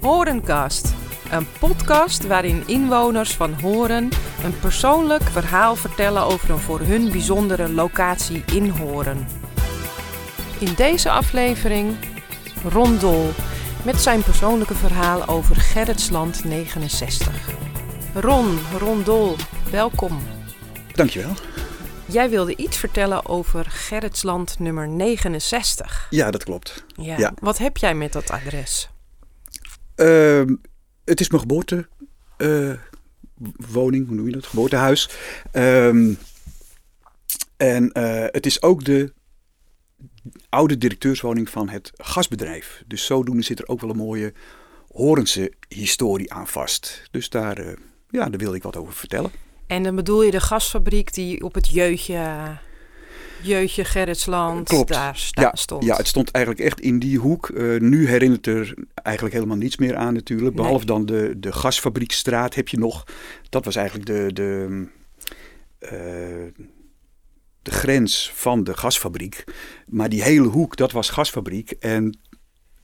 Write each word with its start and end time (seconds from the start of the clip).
Horencast, 0.00 0.94
een 1.30 1.46
podcast 1.58 2.26
waarin 2.26 2.62
inwoners 2.66 3.34
van 3.34 3.52
Horen 3.60 4.08
een 4.44 4.58
persoonlijk 4.60 5.22
verhaal 5.22 5.76
vertellen 5.76 6.22
over 6.22 6.50
een 6.50 6.58
voor 6.58 6.80
hun 6.80 7.10
bijzondere 7.10 7.68
locatie 7.72 8.42
in 8.52 8.68
Horen. 8.68 9.26
In 10.58 10.74
deze 10.74 11.10
aflevering 11.10 11.96
Rondol 12.68 13.30
met 13.84 13.96
zijn 13.96 14.22
persoonlijke 14.22 14.74
verhaal 14.74 15.28
over 15.28 15.56
Gerritsland 15.56 16.44
69. 16.44 17.48
Ron, 18.14 18.58
Rondol, 18.78 19.36
welkom. 19.70 20.18
Dankjewel. 20.94 21.32
Jij 22.06 22.30
wilde 22.30 22.56
iets 22.56 22.76
vertellen 22.76 23.26
over 23.26 23.64
Gerritsland 23.68 24.58
nummer 24.58 24.88
69. 24.88 26.06
Ja, 26.10 26.30
dat 26.30 26.44
klopt. 26.44 26.84
Ja. 26.96 27.18
Ja. 27.18 27.32
Wat 27.40 27.58
heb 27.58 27.76
jij 27.76 27.94
met 27.94 28.12
dat 28.12 28.30
adres? 28.30 28.90
Ehm, 30.00 30.54
het 31.04 31.20
is 31.20 31.28
mijn 31.28 31.40
geboorte 31.40 31.88
eh, 32.36 32.72
woning, 33.72 34.06
hoe 34.06 34.16
noem 34.16 34.26
je 34.26 34.32
dat? 34.32 34.46
Geboortehuis. 34.46 35.10
Ehm, 35.52 36.12
en 37.56 37.92
eh, 37.92 38.24
het 38.26 38.46
is 38.46 38.62
ook 38.62 38.84
de 38.84 39.12
oude 40.48 40.78
directeurswoning 40.78 41.50
van 41.50 41.68
het 41.68 41.90
gasbedrijf. 41.94 42.82
Dus 42.86 43.04
zodoende 43.04 43.42
zit 43.42 43.58
er 43.58 43.68
ook 43.68 43.80
wel 43.80 43.90
een 43.90 43.96
mooie 43.96 44.32
Horense 44.92 45.52
historie 45.68 46.32
aan 46.32 46.48
vast. 46.48 47.08
Dus 47.10 47.28
daar, 47.28 47.58
eh, 47.58 47.72
ja, 48.10 48.28
daar 48.28 48.40
wilde 48.40 48.56
ik 48.56 48.62
wat 48.62 48.76
over 48.76 48.92
vertellen. 48.92 49.30
En 49.66 49.82
dan 49.82 49.94
bedoel 49.94 50.22
je 50.22 50.30
de 50.30 50.40
gasfabriek 50.40 51.14
die 51.14 51.44
op 51.44 51.54
het 51.54 51.68
jeutje, 51.68 52.58
jeutje 53.42 53.84
Gerritsland 53.84 54.68
Klopt. 54.68 54.88
daar 54.88 55.16
sta- 55.16 55.42
Ja, 55.42 55.50
stond. 55.54 55.84
Ja, 55.84 55.96
het 55.96 56.06
stond 56.08 56.30
eigenlijk 56.30 56.64
echt 56.64 56.80
in 56.80 56.98
die 56.98 57.18
hoek. 57.18 57.48
Eh, 57.48 57.80
nu 57.80 58.08
herinnert 58.08 58.46
er 58.46 58.74
eigenlijk 58.94 59.34
helemaal 59.36 59.56
niets 59.56 59.76
meer 59.76 59.96
aan 59.96 60.14
natuurlijk. 60.14 60.54
Nee. 60.54 60.62
Behalve 60.64 60.86
dan 60.86 61.06
de, 61.06 61.34
de 61.36 61.52
gasfabriekstraat 61.52 62.54
heb 62.54 62.68
je 62.68 62.78
nog. 62.78 63.04
Dat 63.48 63.64
was 63.64 63.76
eigenlijk 63.76 64.06
de, 64.06 64.30
de, 64.32 64.86
eh, 65.78 65.90
de 67.62 67.70
grens 67.70 68.30
van 68.34 68.64
de 68.64 68.76
gasfabriek. 68.76 69.44
Maar 69.86 70.08
die 70.08 70.22
hele 70.22 70.48
hoek, 70.48 70.76
dat 70.76 70.92
was 70.92 71.08
gasfabriek. 71.10 71.70
En 71.70 72.18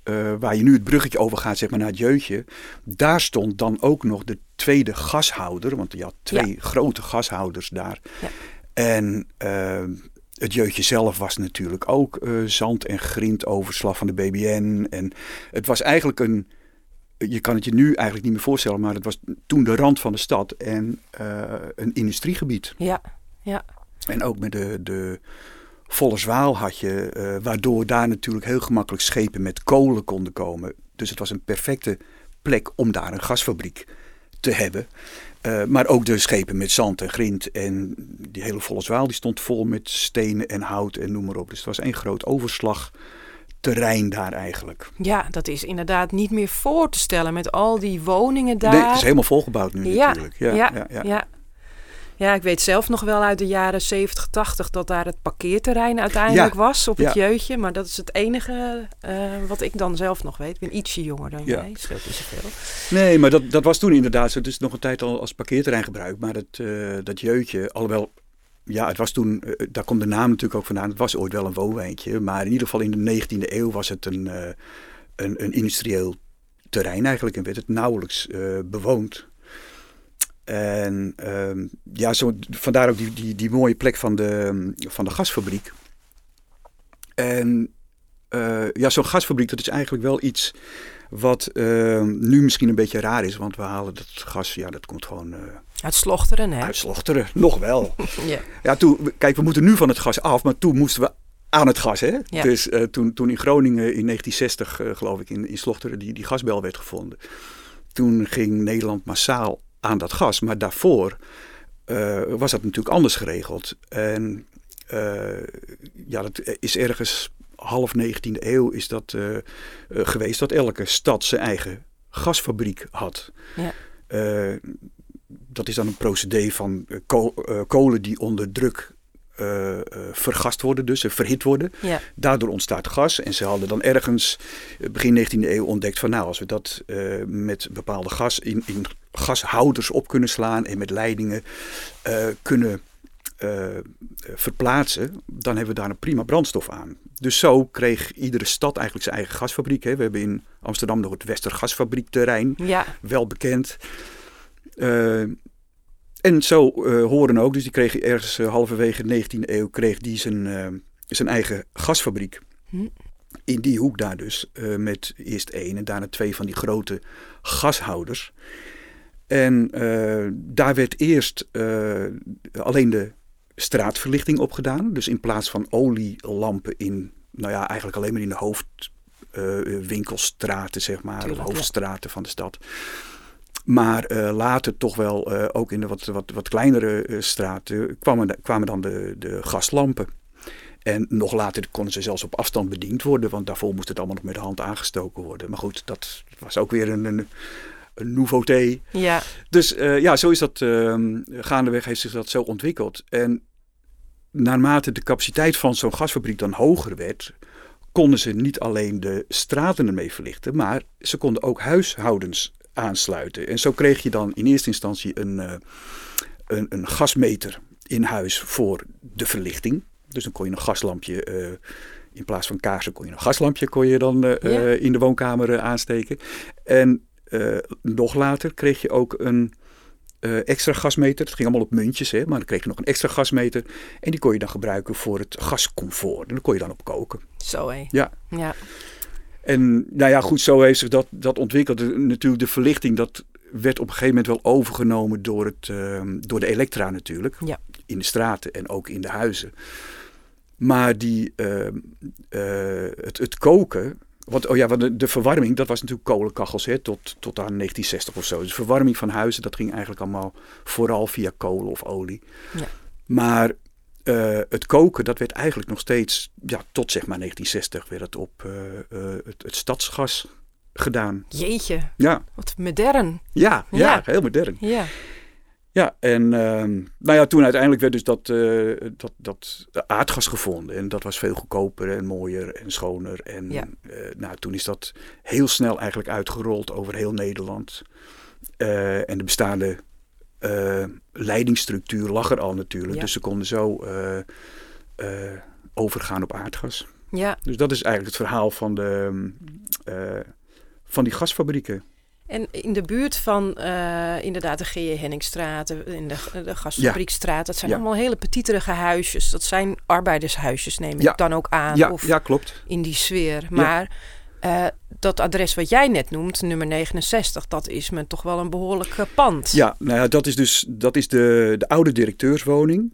eh, 0.03 0.35
waar 0.39 0.57
je 0.57 0.63
nu 0.63 0.73
het 0.73 0.85
bruggetje 0.85 1.19
over 1.19 1.39
gaat, 1.39 1.59
zeg 1.59 1.71
maar 1.71 1.79
naar 1.79 1.89
het 1.89 1.99
jeutje. 1.99 2.45
Daar 2.85 3.21
stond 3.21 3.59
dan 3.59 3.83
ook 3.83 4.05
nog 4.05 4.25
de 4.25 4.39
tweede 4.55 4.95
gashouder. 4.95 5.77
Want 5.77 5.93
je 5.93 6.03
had 6.03 6.15
twee 6.23 6.57
grote 6.59 7.03
gashouders 7.03 7.69
daar. 7.69 8.01
Ja. 8.21 8.29
En 8.75 9.27
het 10.37 10.55
jeutje 10.55 10.83
zelf 10.83 11.19
was 11.19 11.37
natuurlijk 11.37 11.89
ook 11.89 12.17
eh, 12.17 12.33
zand 12.45 12.87
en 12.87 12.99
grind, 12.99 13.47
overslag 13.47 13.99
van 13.99 14.07
de 14.07 14.15
BBN. 14.15 14.87
En 14.91 15.13
het 15.51 15.67
was 15.67 15.83
eigenlijk 15.83 16.21
een. 16.21 16.49
Je 17.19 17.41
kan 17.41 17.55
het 17.55 17.65
je 17.65 17.75
nu 17.75 17.93
eigenlijk 17.95 18.23
niet 18.23 18.33
meer 18.33 18.43
voorstellen, 18.43 18.81
maar 18.81 18.95
het 18.95 19.05
was 19.05 19.19
toen 19.47 19.65
de 19.65 19.77
rand 19.77 20.01
van 20.01 20.13
de 20.13 20.19
stad 20.19 20.53
en 20.53 21.01
eh, 21.11 21.55
een 21.75 21.93
industriegebied. 21.93 22.75
ja, 22.79 23.01
ja. 23.41 23.65
En 24.07 24.23
ook 24.23 24.39
met 24.39 24.53
de, 24.53 24.79
de 24.83 25.21
volle 25.87 26.17
zwaal 26.17 26.57
had 26.57 26.79
je, 26.79 27.11
eh, 27.11 27.37
waardoor 27.43 27.87
daar 27.87 28.09
natuurlijk 28.09 28.45
heel 28.45 28.61
gemakkelijk 28.61 29.03
schepen 29.03 29.43
met 29.43 29.63
kolen 29.63 30.05
konden 30.05 30.33
komen. 30.33 30.75
Dus 30.97 31.11
het 31.11 31.19
was 31.19 31.31
een 31.31 31.45
perfecte 31.45 31.99
plek 32.43 32.71
om 32.75 32.93
daar 32.93 33.13
een 33.13 33.23
gasfabriek 33.23 33.87
te 34.41 34.51
hebben. 34.51 34.87
Eh, 35.47 35.65
maar 35.65 35.87
ook 35.87 36.05
de 36.05 36.19
schepen 36.19 36.57
met 36.57 36.71
zand 36.71 37.01
en 37.01 37.09
grind 37.09 37.51
en 37.51 37.95
die 38.31 38.43
hele 38.43 38.61
volle 38.61 38.83
zwaal 38.83 39.07
die 39.07 39.15
stond 39.15 39.41
vol 39.41 39.65
met 39.65 39.89
stenen 39.89 40.47
en 40.47 40.63
hout 40.63 40.97
en 40.97 41.13
noem 41.13 41.25
maar 41.25 41.37
op. 41.37 41.49
Dus 41.49 41.59
het 41.59 41.67
was 41.67 41.81
één 41.81 41.95
groot 41.95 42.27
overslagterrein 42.27 44.09
daar 44.09 44.33
eigenlijk. 44.33 44.91
Ja, 44.97 45.27
dat 45.31 45.49
is 45.49 45.65
inderdaad 45.65 46.13
niet 46.13 46.31
meer 46.31 46.49
voor 46.49 46.91
te 46.91 46.99
stellen 46.99 47.35
met 47.35 47.53
al 47.53 47.79
die 47.79 48.03
woningen 48.03 48.59
daar. 48.59 48.73
Nee, 48.73 48.83
het 48.83 48.97
is 48.97 49.03
helemaal 49.03 49.23
volgebouwd 49.23 49.73
nu 49.73 49.87
ja, 49.87 50.07
natuurlijk. 50.07 50.39
ja, 50.39 50.55
Ja, 50.55 50.71
ja, 50.89 51.03
ja, 51.03 51.27
ja. 52.17 52.35
ik 52.35 52.43
weet 52.43 52.61
zelf 52.61 52.89
nog 52.89 53.01
wel 53.01 53.23
uit 53.23 53.39
de 53.39 53.47
jaren 53.47 53.81
70, 53.81 54.27
80 54.31 54.71
dat 54.71 54.87
daar 54.87 55.05
het 55.05 55.23
parkeerterrein 55.23 56.01
uiteindelijk 56.01 56.53
Ja, 56.53 56.59
was 56.59 56.89
op 56.89 56.97
het 56.97 57.15
ja. 57.15 57.29
jeutje. 57.29 57.57
Maar 57.57 57.73
dat 57.73 57.87
is 57.87 57.97
het 57.97 58.15
enige 58.15 58.89
eh, 59.01 59.15
wat 59.49 59.61
ik 59.61 59.79
dan 59.79 59.97
zelf 59.97 60.23
nog 60.23 60.37
weet. 60.37 60.55
Ik 60.55 60.61
ben 60.61 60.77
ietsje 60.77 61.03
jonger 61.03 61.31
dan 61.31 61.43
Ja. 61.45 61.63
jij, 61.63 61.75
scheelt 61.79 62.07
niet 62.07 62.15
zoveel. 62.15 62.51
Nee, 62.99 63.19
maar 63.19 63.31
dat, 63.31 63.51
dat 63.51 63.65
was 63.65 63.79
toen 63.79 63.93
inderdaad 63.93 64.31
zo. 64.31 64.39
Het 64.39 64.47
is 64.47 64.59
nog 64.59 64.73
een 64.73 64.79
tijd 64.79 65.03
al 65.03 65.21
als 65.21 65.35
parkeerterrein 65.35 65.85
gebruikt. 65.85 66.21
Maar 66.21 66.35
het, 66.35 66.59
eh, 66.59 66.99
dat 67.03 67.21
jeutje, 67.21 67.71
alhoewel, 67.71 68.13
ja, 68.65 68.87
het 68.87 68.97
was 68.97 69.11
toen, 69.11 69.41
eh, 69.41 69.67
daar 69.71 69.85
komt 69.85 70.01
de 70.01 70.07
naam 70.07 70.29
natuurlijk 70.29 70.55
ook 70.61 70.67
vandaan. 70.67 70.89
Het 70.89 70.99
was 70.99 71.17
ooit 71.17 71.33
wel 71.33 71.47
een 71.47 71.53
woonwijntje. 71.53 72.21
Maar 72.21 72.45
in 72.45 72.53
ieder 72.53 72.67
geval 72.67 72.81
in 72.81 72.91
de 72.91 72.97
19e 73.13 73.57
eeuw 73.57 73.71
was 73.71 73.89
het 73.89 74.07
een, 74.07 74.27
een, 75.17 75.45
een 75.45 75.53
industrieel 75.53 76.15
terrein 76.71 77.07
eigenlijk. 77.07 77.37
En 77.37 77.43
werd 77.43 77.57
het 77.57 77.69
nauwelijks 77.69 78.27
bewoond. 78.65 79.27
En 80.47 81.13
ehm, 81.17 81.67
ja, 81.93 82.13
zo, 82.13 82.33
vandaar 82.51 82.89
ook 82.89 82.97
die, 82.97 83.13
die, 83.13 83.35
die 83.35 83.51
mooie 83.51 83.75
plek 83.75 83.97
van 83.97 84.15
de, 84.15 84.73
van 84.77 85.05
de 85.05 85.11
gasfabriek. 85.11 85.73
En 87.15 87.75
eh, 88.29 88.73
ja, 88.73 88.91
zo'n 88.91 89.07
gasfabriek, 89.07 89.49
dat 89.49 89.61
is 89.61 89.69
eigenlijk 89.69 90.03
wel 90.03 90.23
iets 90.23 90.55
wat 91.11 91.47
eh, 91.47 92.03
nu 92.03 92.43
misschien 92.43 92.69
een 92.69 92.75
beetje 92.75 93.01
raar 93.01 93.25
is, 93.25 93.37
want 93.37 93.57
we 93.57 93.63
halen 93.63 93.95
dat 93.95 94.07
gas, 94.15 94.55
ja, 94.55 94.71
dat 94.71 94.87
komt 94.87 95.07
gewoon 95.07 95.33
eh 95.33 95.39
Uit 95.81 95.95
Slochteren, 95.95 96.51
hè? 96.51 96.63
uit 96.63 96.77
Slochteren. 96.77 97.27
Nog 97.35 97.59
wel. 97.59 97.95
Ja. 98.27 98.41
Ja, 98.63 98.77
toen, 98.77 99.13
kijk, 99.19 99.37
we 99.37 99.43
moeten 99.43 99.65
nu 99.65 99.77
van 99.77 99.89
het 99.89 99.99
gas 99.99 100.21
af, 100.21 100.43
maar 100.43 100.59
toen 100.59 100.79
moesten 100.79 101.03
we 101.03 101.13
aan 101.49 101.67
het 101.67 101.79
gas, 101.79 102.01
hè? 102.01 102.19
Ja. 102.25 102.43
Dus 102.43 102.69
eh, 102.69 102.83
toen, 102.83 103.13
toen 103.13 103.31
in 103.31 103.39
Groningen 103.39 103.95
in 103.95 104.07
1960, 104.07 104.81
eh, 104.81 104.97
geloof 104.97 105.21
ik, 105.21 105.31
in, 105.31 105.49
in 105.49 105.59
Slochteren, 105.59 105.99
die, 105.99 106.13
die 106.13 106.25
gasbel 106.25 106.63
werd 106.63 106.77
gevonden. 106.77 107.19
Toen 107.93 108.27
ging 108.27 108.63
Nederland 108.63 109.05
massaal 109.05 109.61
aan 109.87 109.99
dat 109.99 110.13
gas, 110.13 110.41
maar 110.41 110.59
daarvoor 110.59 111.17
eh, 111.85 112.23
was 112.29 112.51
dat 112.51 112.63
natuurlijk 112.63 112.95
anders 112.95 113.17
geregeld. 113.17 113.77
En 113.89 114.47
eh, 114.87 115.43
ja, 116.07 116.23
dat 116.23 116.41
is 116.59 116.77
ergens 116.77 117.31
half 117.55 117.93
19e 117.99 118.31
eeuw 118.33 118.71
is 118.71 118.89
dat 118.89 119.13
eh, 119.17 119.37
geweest 119.89 120.39
dat 120.39 120.53
elke 120.53 120.85
stad 120.85 121.25
zijn 121.25 121.41
eigen 121.41 121.85
gasfabriek 122.09 122.87
had. 122.91 123.33
Ja. 123.57 123.73
Dat 125.29 125.69
is 125.69 125.75
dan 125.75 125.87
een 125.87 125.97
procedé 125.97 126.51
van 126.51 126.87
ko- 127.07 127.35
kolen 127.67 128.03
die 128.03 128.19
onder 128.19 128.53
druk 128.53 128.95
eh, 129.37 129.77
eh, 129.77 129.83
vergast 130.13 130.63
worden, 130.63 130.85
dus 130.85 131.05
eh, 131.05 131.11
verhit 131.11 131.43
worden. 131.43 131.73
Ja. 131.81 132.01
Daardoor 132.15 132.49
ontstaat 132.49 132.89
gas. 132.89 133.21
En 133.21 133.35
ze 133.35 133.45
hadden 133.45 133.69
dan 133.69 133.83
ergens 133.83 134.39
begin 134.91 135.27
19e 135.27 135.49
eeuw 135.49 135.65
ontdekt 135.65 135.99
van 135.99 136.11
nou, 136.11 136.27
als 136.27 136.39
we 136.39 136.47
dat 136.47 136.83
met 137.27 137.69
bepaalde 137.71 138.11
gas 138.11 138.39
in, 138.39 138.63
in 138.67 138.85
gashouders 139.13 139.91
op 139.91 140.09
kunnen 140.09 140.29
slaan 140.29 140.67
en 140.67 140.79
met 140.79 140.91
leidingen 140.91 141.45
kunnen 142.43 142.81
verplaatsen, 144.35 145.23
dan 145.27 145.57
hebben 145.57 145.75
we 145.75 145.81
daar 145.81 145.91
een 145.91 145.99
prima 145.99 146.23
brandstof 146.23 146.71
aan. 146.71 146.97
Dus 147.15 147.39
zo 147.39 147.65
kreeg 147.65 148.13
iedere 148.13 148.45
stad 148.45 148.77
eigenlijk 148.77 149.07
zijn 149.07 149.17
eigen 149.17 149.37
gasfabriek. 149.37 149.85
Hè. 149.85 149.97
We 149.97 150.03
hebben 150.03 150.21
in 150.21 150.45
Amsterdam 150.61 151.01
nog 151.01 151.13
het 151.13 151.25
Westergasfabriekterrein, 151.25 152.55
ja, 152.57 152.85
wel 153.01 153.27
bekend. 153.27 153.77
En 156.27 156.43
zo 156.43 156.69
eh, 156.69 157.05
horen 157.05 157.39
ook, 157.39 157.53
dus 157.53 157.63
die 157.63 157.73
kreeg 157.73 157.97
ergens 157.97 158.39
eh, 158.39 158.49
halverwege 158.49 159.03
de 159.03 159.25
19e 159.25 159.41
eeuw 159.41 159.69
kreeg 159.69 159.99
die 159.99 160.19
zijn, 160.19 160.47
eh, 160.47 160.67
zijn 161.07 161.29
eigen 161.29 161.65
gasfabriek. 161.73 162.41
Hm. 162.69 162.87
In 163.45 163.61
die 163.61 163.79
hoek 163.79 163.99
daar 163.99 164.17
dus, 164.17 164.51
met 164.77 165.15
eerst 165.17 165.49
één 165.49 165.77
en 165.77 165.85
daarna 165.85 166.09
twee 166.09 166.37
van 166.37 166.47
die 166.47 166.55
grote 166.55 167.03
gashouders. 167.43 168.33
En 169.27 169.69
daar 170.33 170.75
werd 170.75 171.01
eerst 171.01 171.49
alleen 172.53 172.91
de 172.91 173.13
straatverlichting 173.57 174.39
opgedaan. 174.39 174.93
Dus 174.93 175.09
in 175.09 175.21
plaats 175.21 175.51
van 175.51 175.67
olielampen 175.71 176.75
in, 176.77 177.13
nou 177.31 177.53
ja, 177.53 177.69
eigenlijk 177.69 177.99
alleen 177.99 178.13
maar 178.13 178.23
in 178.23 178.29
de 178.29 178.35
hoofdwinkelstraten, 178.35 180.83
zeg 180.83 181.03
maar, 181.03 181.21
Tuurlijk, 181.21 181.43
de 181.43 181.47
ja. 181.47 181.53
hoofdstraten 181.55 182.11
van 182.11 182.23
de 182.23 182.29
stad. 182.29 182.59
Maar 183.67 184.05
eh, 184.05 184.37
later 184.37 184.77
toch 184.77 184.97
wel, 184.97 185.33
eh, 185.33 185.49
ook 185.53 185.73
in 185.73 185.81
de 185.81 185.87
wat, 185.87 186.05
wat, 186.05 186.31
wat 186.35 186.49
kleinere 186.49 187.03
eh, 187.03 187.17
straten, 187.21 187.99
kwamen, 187.99 188.37
kwamen 188.43 188.67
dan 188.67 188.81
de, 188.81 189.15
de 189.19 189.43
gaslampen. 189.43 190.07
En 190.83 191.07
nog 191.09 191.33
later 191.33 191.65
konden 191.71 191.93
ze 191.93 192.03
zelfs 192.03 192.25
op 192.25 192.35
afstand 192.35 192.69
bediend 192.69 193.03
worden, 193.03 193.31
want 193.31 193.47
daarvoor 193.47 193.75
moest 193.75 193.89
het 193.89 193.99
allemaal 193.99 194.15
nog 194.17 194.25
met 194.25 194.35
de 194.35 194.41
hand 194.41 194.61
aangestoken 194.61 195.23
worden. 195.23 195.51
Maar 195.51 195.59
goed, 195.59 195.83
dat 195.85 196.25
was 196.39 196.59
ook 196.59 196.71
weer 196.71 196.89
een, 196.89 197.05
een, 197.05 197.29
een 197.95 198.13
nouveauté. 198.13 198.81
ja, 198.91 199.23
Dus 199.51 199.75
ja, 199.79 200.17
zo 200.17 200.31
is 200.31 200.39
dat 200.39 200.61
ehm, 200.61 201.21
gaandeweg 201.31 201.85
heeft 201.85 202.01
zich 202.01 202.13
dat 202.13 202.29
zo 202.29 202.43
ontwikkeld. 202.43 203.05
En 203.09 203.43
naarmate 204.31 204.93
de 204.93 205.03
capaciteit 205.03 205.57
van 205.57 205.75
zo'n 205.75 205.95
gasfabriek 205.95 206.39
dan 206.39 206.53
hoger 206.53 206.97
werd, 206.97 207.35
konden 207.93 208.19
ze 208.19 208.33
niet 208.33 208.61
alleen 208.61 209.01
de 209.01 209.25
straten 209.29 209.87
ermee 209.87 210.13
verlichten, 210.13 210.57
maar 210.57 210.83
ze 210.99 211.17
konden 211.17 211.43
ook 211.43 211.61
huishoudens 211.61 212.55
aansluiten. 212.77 213.47
En 213.49 213.59
zo 213.59 213.73
kreeg 213.73 214.03
je 214.03 214.11
dan 214.11 214.33
in 214.35 214.47
eerste 214.47 214.69
instantie 214.69 215.21
een, 215.21 215.41
eh, 215.41 215.53
een, 216.47 216.67
een 216.69 216.89
gasmeter 216.89 217.59
in 217.87 218.03
huis 218.03 218.41
voor 218.41 218.83
de 219.01 219.27
verlichting. 219.27 219.85
Dus 220.09 220.23
dan 220.23 220.33
kon 220.33 220.45
je 220.47 220.51
een 220.53 220.59
gaslampje 220.61 221.25
eh, 221.25 221.49
in 222.13 222.25
plaats 222.25 222.47
van 222.47 222.61
kaarsen 222.61 222.93
kon 222.93 223.07
je 223.07 223.13
een 223.13 223.21
gaslampje 223.21 223.69
kon 223.69 223.87
je 223.87 223.99
dan 223.99 224.25
eh, 224.25 224.53
Ja. 224.53 224.73
in 224.73 224.93
de 224.93 224.99
woonkamer 224.99 225.61
aansteken. 225.61 226.19
En 226.65 227.01
nog 227.83 228.15
later 228.15 228.55
kreeg 228.55 228.81
je 228.83 228.91
ook 228.91 229.15
een 229.19 229.53
extra 230.45 230.73
gasmeter. 230.73 231.25
Het 231.25 231.35
ging 231.35 231.49
allemaal 231.49 231.67
op 231.67 231.73
muntjes, 231.73 232.11
hè, 232.11 232.19
maar 232.27 232.39
dan 232.39 232.47
kreeg 232.47 232.63
je 232.63 232.69
nog 232.69 232.79
een 232.79 232.85
extra 232.85 233.09
gasmeter. 233.09 233.65
En 234.01 234.11
die 234.11 234.21
kon 234.21 234.33
je 234.33 234.39
dan 234.39 234.49
gebruiken 234.49 234.95
voor 234.95 235.19
het 235.19 235.37
gascomfort. 235.41 236.29
En 236.29 236.35
daar 236.35 236.41
kon 236.43 236.55
je 236.55 236.61
dan 236.61 236.71
op 236.71 236.85
koken. 236.85 237.21
Zo 237.37 237.69
hé. 237.69 237.87
Ja. 237.91 238.11
Ja. 238.31 238.55
En 239.47 239.87
nou 239.91 240.11
ja, 240.11 240.21
goed, 240.21 240.41
zo 240.41 240.61
heeft 240.63 240.79
zich 240.79 240.89
dat, 240.89 241.07
dat 241.11 241.39
ontwikkeld. 241.39 241.79
De- 241.79 241.99
natuurlijk 241.99 242.43
de 242.43 242.49
verlichting, 242.49 242.97
dat 242.97 243.25
werd 243.53 243.79
op 243.79 243.87
een 243.87 243.93
gegeven 243.93 244.15
moment 244.15 244.27
wel 244.27 244.53
overgenomen 244.53 245.23
door, 245.23 245.45
het, 245.45 245.69
ehm, 245.69 246.21
door 246.21 246.41
de 246.41 246.47
elektra 246.47 246.91
natuurlijk. 246.91 247.37
Ja. 247.45 247.59
In 247.87 247.99
de 247.99 248.05
straten 248.05 248.53
en 248.53 248.69
ook 248.69 248.89
in 248.89 249.01
de 249.01 249.09
huizen. 249.09 249.53
Maar 250.57 250.99
die, 250.99 251.33
ehm, 251.37 251.77
eh, 252.29 252.41
het, 253.01 253.19
het 253.19 253.39
koken, 253.39 253.99
want, 254.25 254.47
oh 254.47 254.57
ja, 254.57 254.67
want 254.67 254.81
de, 254.81 254.97
de 254.97 255.09
verwarming, 255.09 255.57
dat 255.57 255.69
was 255.69 255.81
natuurlijk 255.81 256.09
kolenkachels 256.09 256.67
hè, 256.67 256.79
tot, 256.79 257.17
tot 257.19 257.39
aan 257.39 257.57
1960 257.57 258.17
of 258.17 258.25
zo. 258.25 258.39
Dus 258.39 258.49
de 258.49 258.55
verwarming 258.55 258.97
van 258.97 259.09
huizen, 259.09 259.43
dat 259.43 259.57
ging 259.57 259.71
eigenlijk 259.71 260.01
allemaal 260.01 260.33
vooral 260.65 261.07
via 261.07 261.31
kolen 261.37 261.71
of 261.71 261.85
olie. 261.85 262.21
Ja. 262.57 262.67
Maar 263.07 263.53
eh, 264.07 264.41
het 264.49 264.67
koken, 264.67 265.05
dat 265.05 265.19
werd 265.19 265.33
eigenlijk 265.33 265.69
nog 265.69 265.81
steeds, 265.81 266.33
ja, 266.47 266.61
tot 266.73 266.93
zeg 266.93 267.07
maar 267.07 267.19
1960, 267.19 267.89
werd 267.89 268.03
het 268.03 268.17
op 268.17 268.45
eh, 268.45 268.79
eh, 268.79 269.19
het, 269.25 269.43
het 269.43 269.57
stadsgas 269.57 270.27
gedaan. 270.73 271.25
Jeetje, 271.29 271.81
Ja, 271.97 272.25
wat 272.35 272.55
modern. 272.59 273.21
ja, 273.33 273.67
ja, 273.71 273.79
Ja. 273.79 274.01
heel 274.05 274.21
modern. 274.21 274.57
Ja. 274.61 274.85
Ja, 275.73 275.97
en 276.01 276.33
ehm, 276.33 276.73
nou 276.99 277.19
ja, 277.19 277.27
toen 277.27 277.43
uiteindelijk 277.43 277.81
werd 277.81 277.93
dus 277.93 278.05
dat, 278.05 278.27
dat, 278.97 279.13
dat 279.19 279.67
aardgas 279.87 280.27
gevonden. 280.27 280.77
En 280.77 280.89
dat 280.89 281.03
was 281.03 281.19
veel 281.19 281.35
goedkoper 281.35 281.91
en 281.91 282.07
mooier 282.07 282.55
en 282.55 282.71
schoner. 282.71 283.21
En 283.21 283.51
Ja. 283.51 283.65
nou, 284.17 284.37
toen 284.37 284.55
is 284.55 284.65
dat 284.65 284.93
heel 285.23 285.49
snel 285.49 285.79
eigenlijk 285.79 286.09
uitgerold 286.09 286.73
over 286.73 286.95
heel 286.95 287.13
Nederland. 287.13 287.83
En 288.57 289.19
de 289.19 289.25
bestaande 289.25 289.77
eh, 290.39 290.85
leidingsstructuur 291.13 292.09
lag 292.09 292.31
er 292.31 292.41
al 292.41 292.55
natuurlijk. 292.55 292.95
Ja. 292.95 293.01
Dus 293.01 293.13
ze 293.13 293.21
konden 293.21 293.47
zo 293.47 293.77
eh, 293.77 294.19
eh, 294.97 295.39
overgaan 295.75 296.23
op 296.23 296.33
aardgas. 296.35 296.87
ja. 297.11 297.39
Dus 297.43 297.57
dat 297.57 297.73
is 297.73 297.83
eigenlijk 297.83 298.17
het 298.17 298.27
verhaal 298.27 298.51
van, 298.51 298.75
de, 298.75 299.33
van 300.85 301.05
die 301.05 301.13
gasfabrieken. 301.13 301.85
En 302.27 302.47
in 302.51 302.73
de 302.73 302.83
buurt 302.83 303.17
van 303.17 303.59
inderdaad 304.23 304.59
de 304.59 304.65
G.J. 304.65 304.97
Henningstraat, 304.97 305.71
in 305.71 306.09
de, 306.09 306.43
de 306.45 306.57
Gasfabriekstraat, 306.57 307.47
dat 307.47 307.57
zijn 307.57 307.71
Ja. 307.71 307.77
allemaal 307.77 307.95
hele 307.95 308.17
petiterige 308.17 308.71
huisjes. 308.71 309.31
Dat 309.31 309.43
zijn 309.43 309.79
arbeidershuisjes, 309.87 310.79
neem 310.79 311.01
ik 311.01 311.17
dan 311.17 311.33
ook 311.33 311.47
aan. 311.51 311.77
Ja, 311.77 311.91
of 311.91 312.07
ja, 312.07 312.19
klopt. 312.19 312.63
in 312.67 312.83
die 312.83 312.95
sfeer. 312.95 313.47
Maar 313.51 313.91
eh, 314.47 314.67
dat 314.99 315.21
adres 315.21 315.55
wat 315.55 315.69
jij 315.69 315.89
net 315.89 316.11
noemt, 316.11 316.43
nummer 316.43 316.67
69, 316.67 317.47
dat 317.47 317.69
is 317.69 317.91
me 317.91 318.07
toch 318.07 318.23
wel 318.23 318.39
een 318.39 318.51
behoorlijk 318.51 318.99
eh, 318.99 319.05
pand. 319.15 319.53
Ja, 319.53 319.75
nou 319.79 319.99
ja, 319.99 320.09
dat 320.09 320.27
is 320.27 320.37
dus 320.37 320.65
dat 320.69 320.97
is 320.97 321.09
de, 321.09 321.55
de 321.59 321.69
oude 321.69 321.93
directeurswoning. 321.93 322.93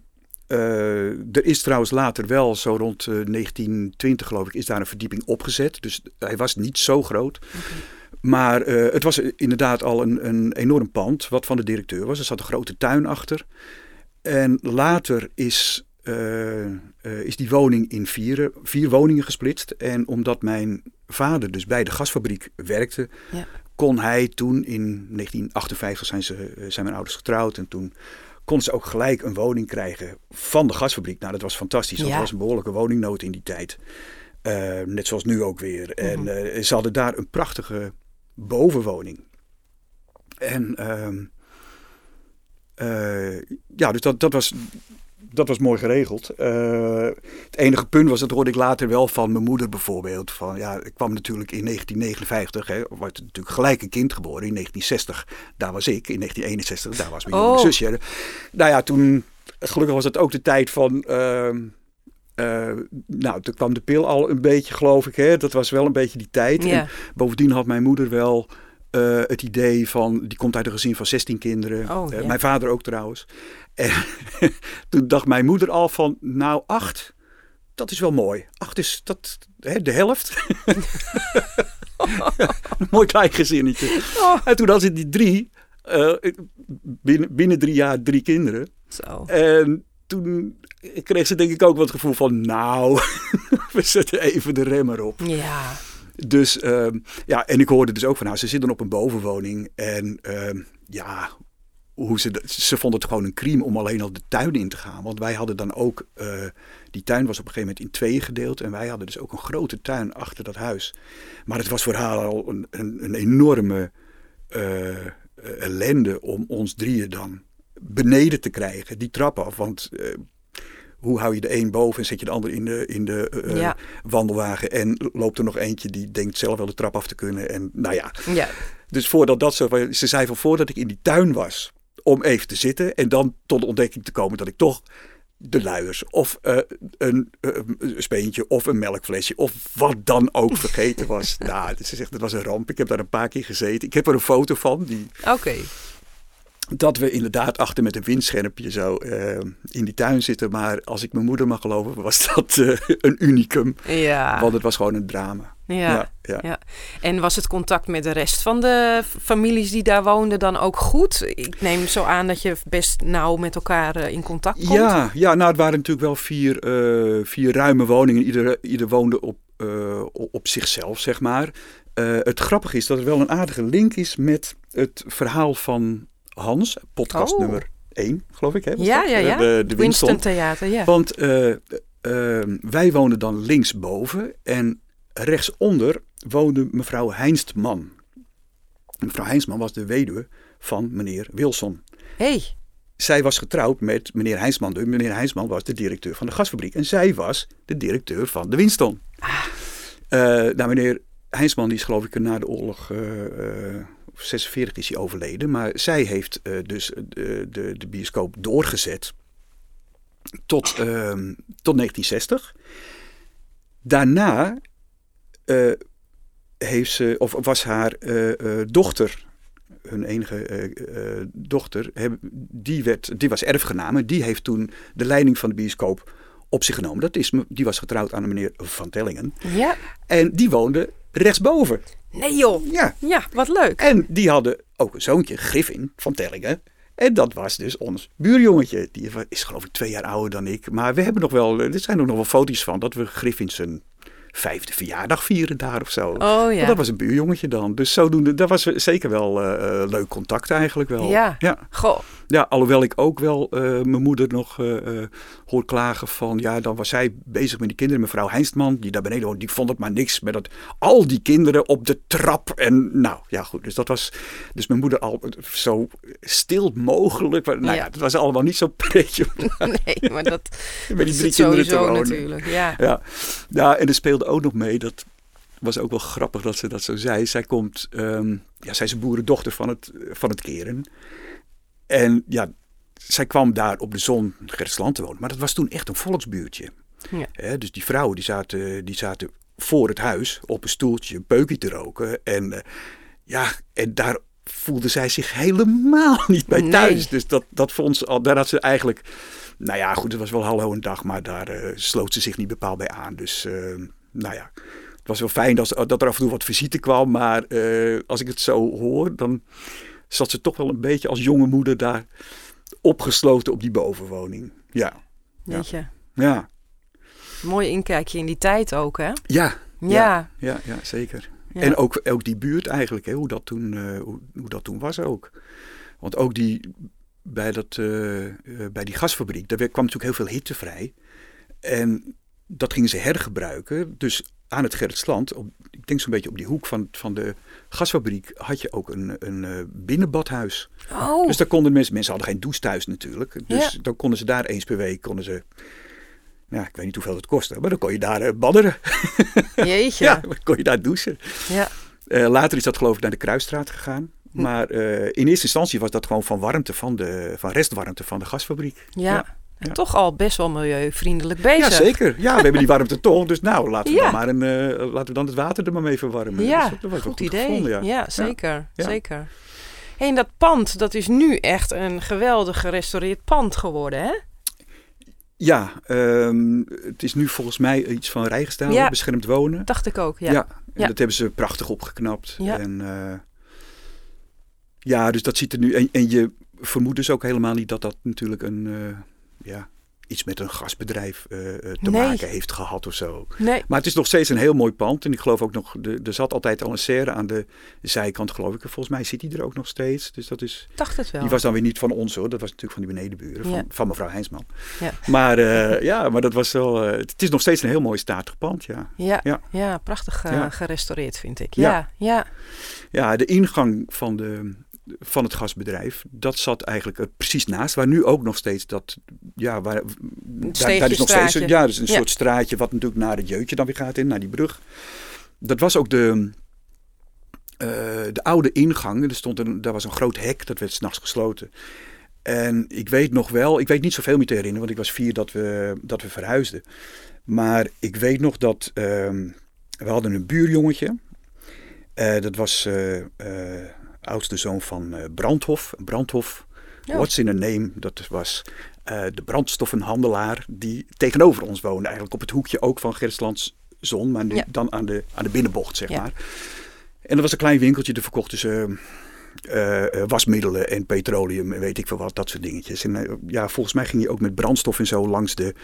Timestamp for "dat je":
162.27-162.57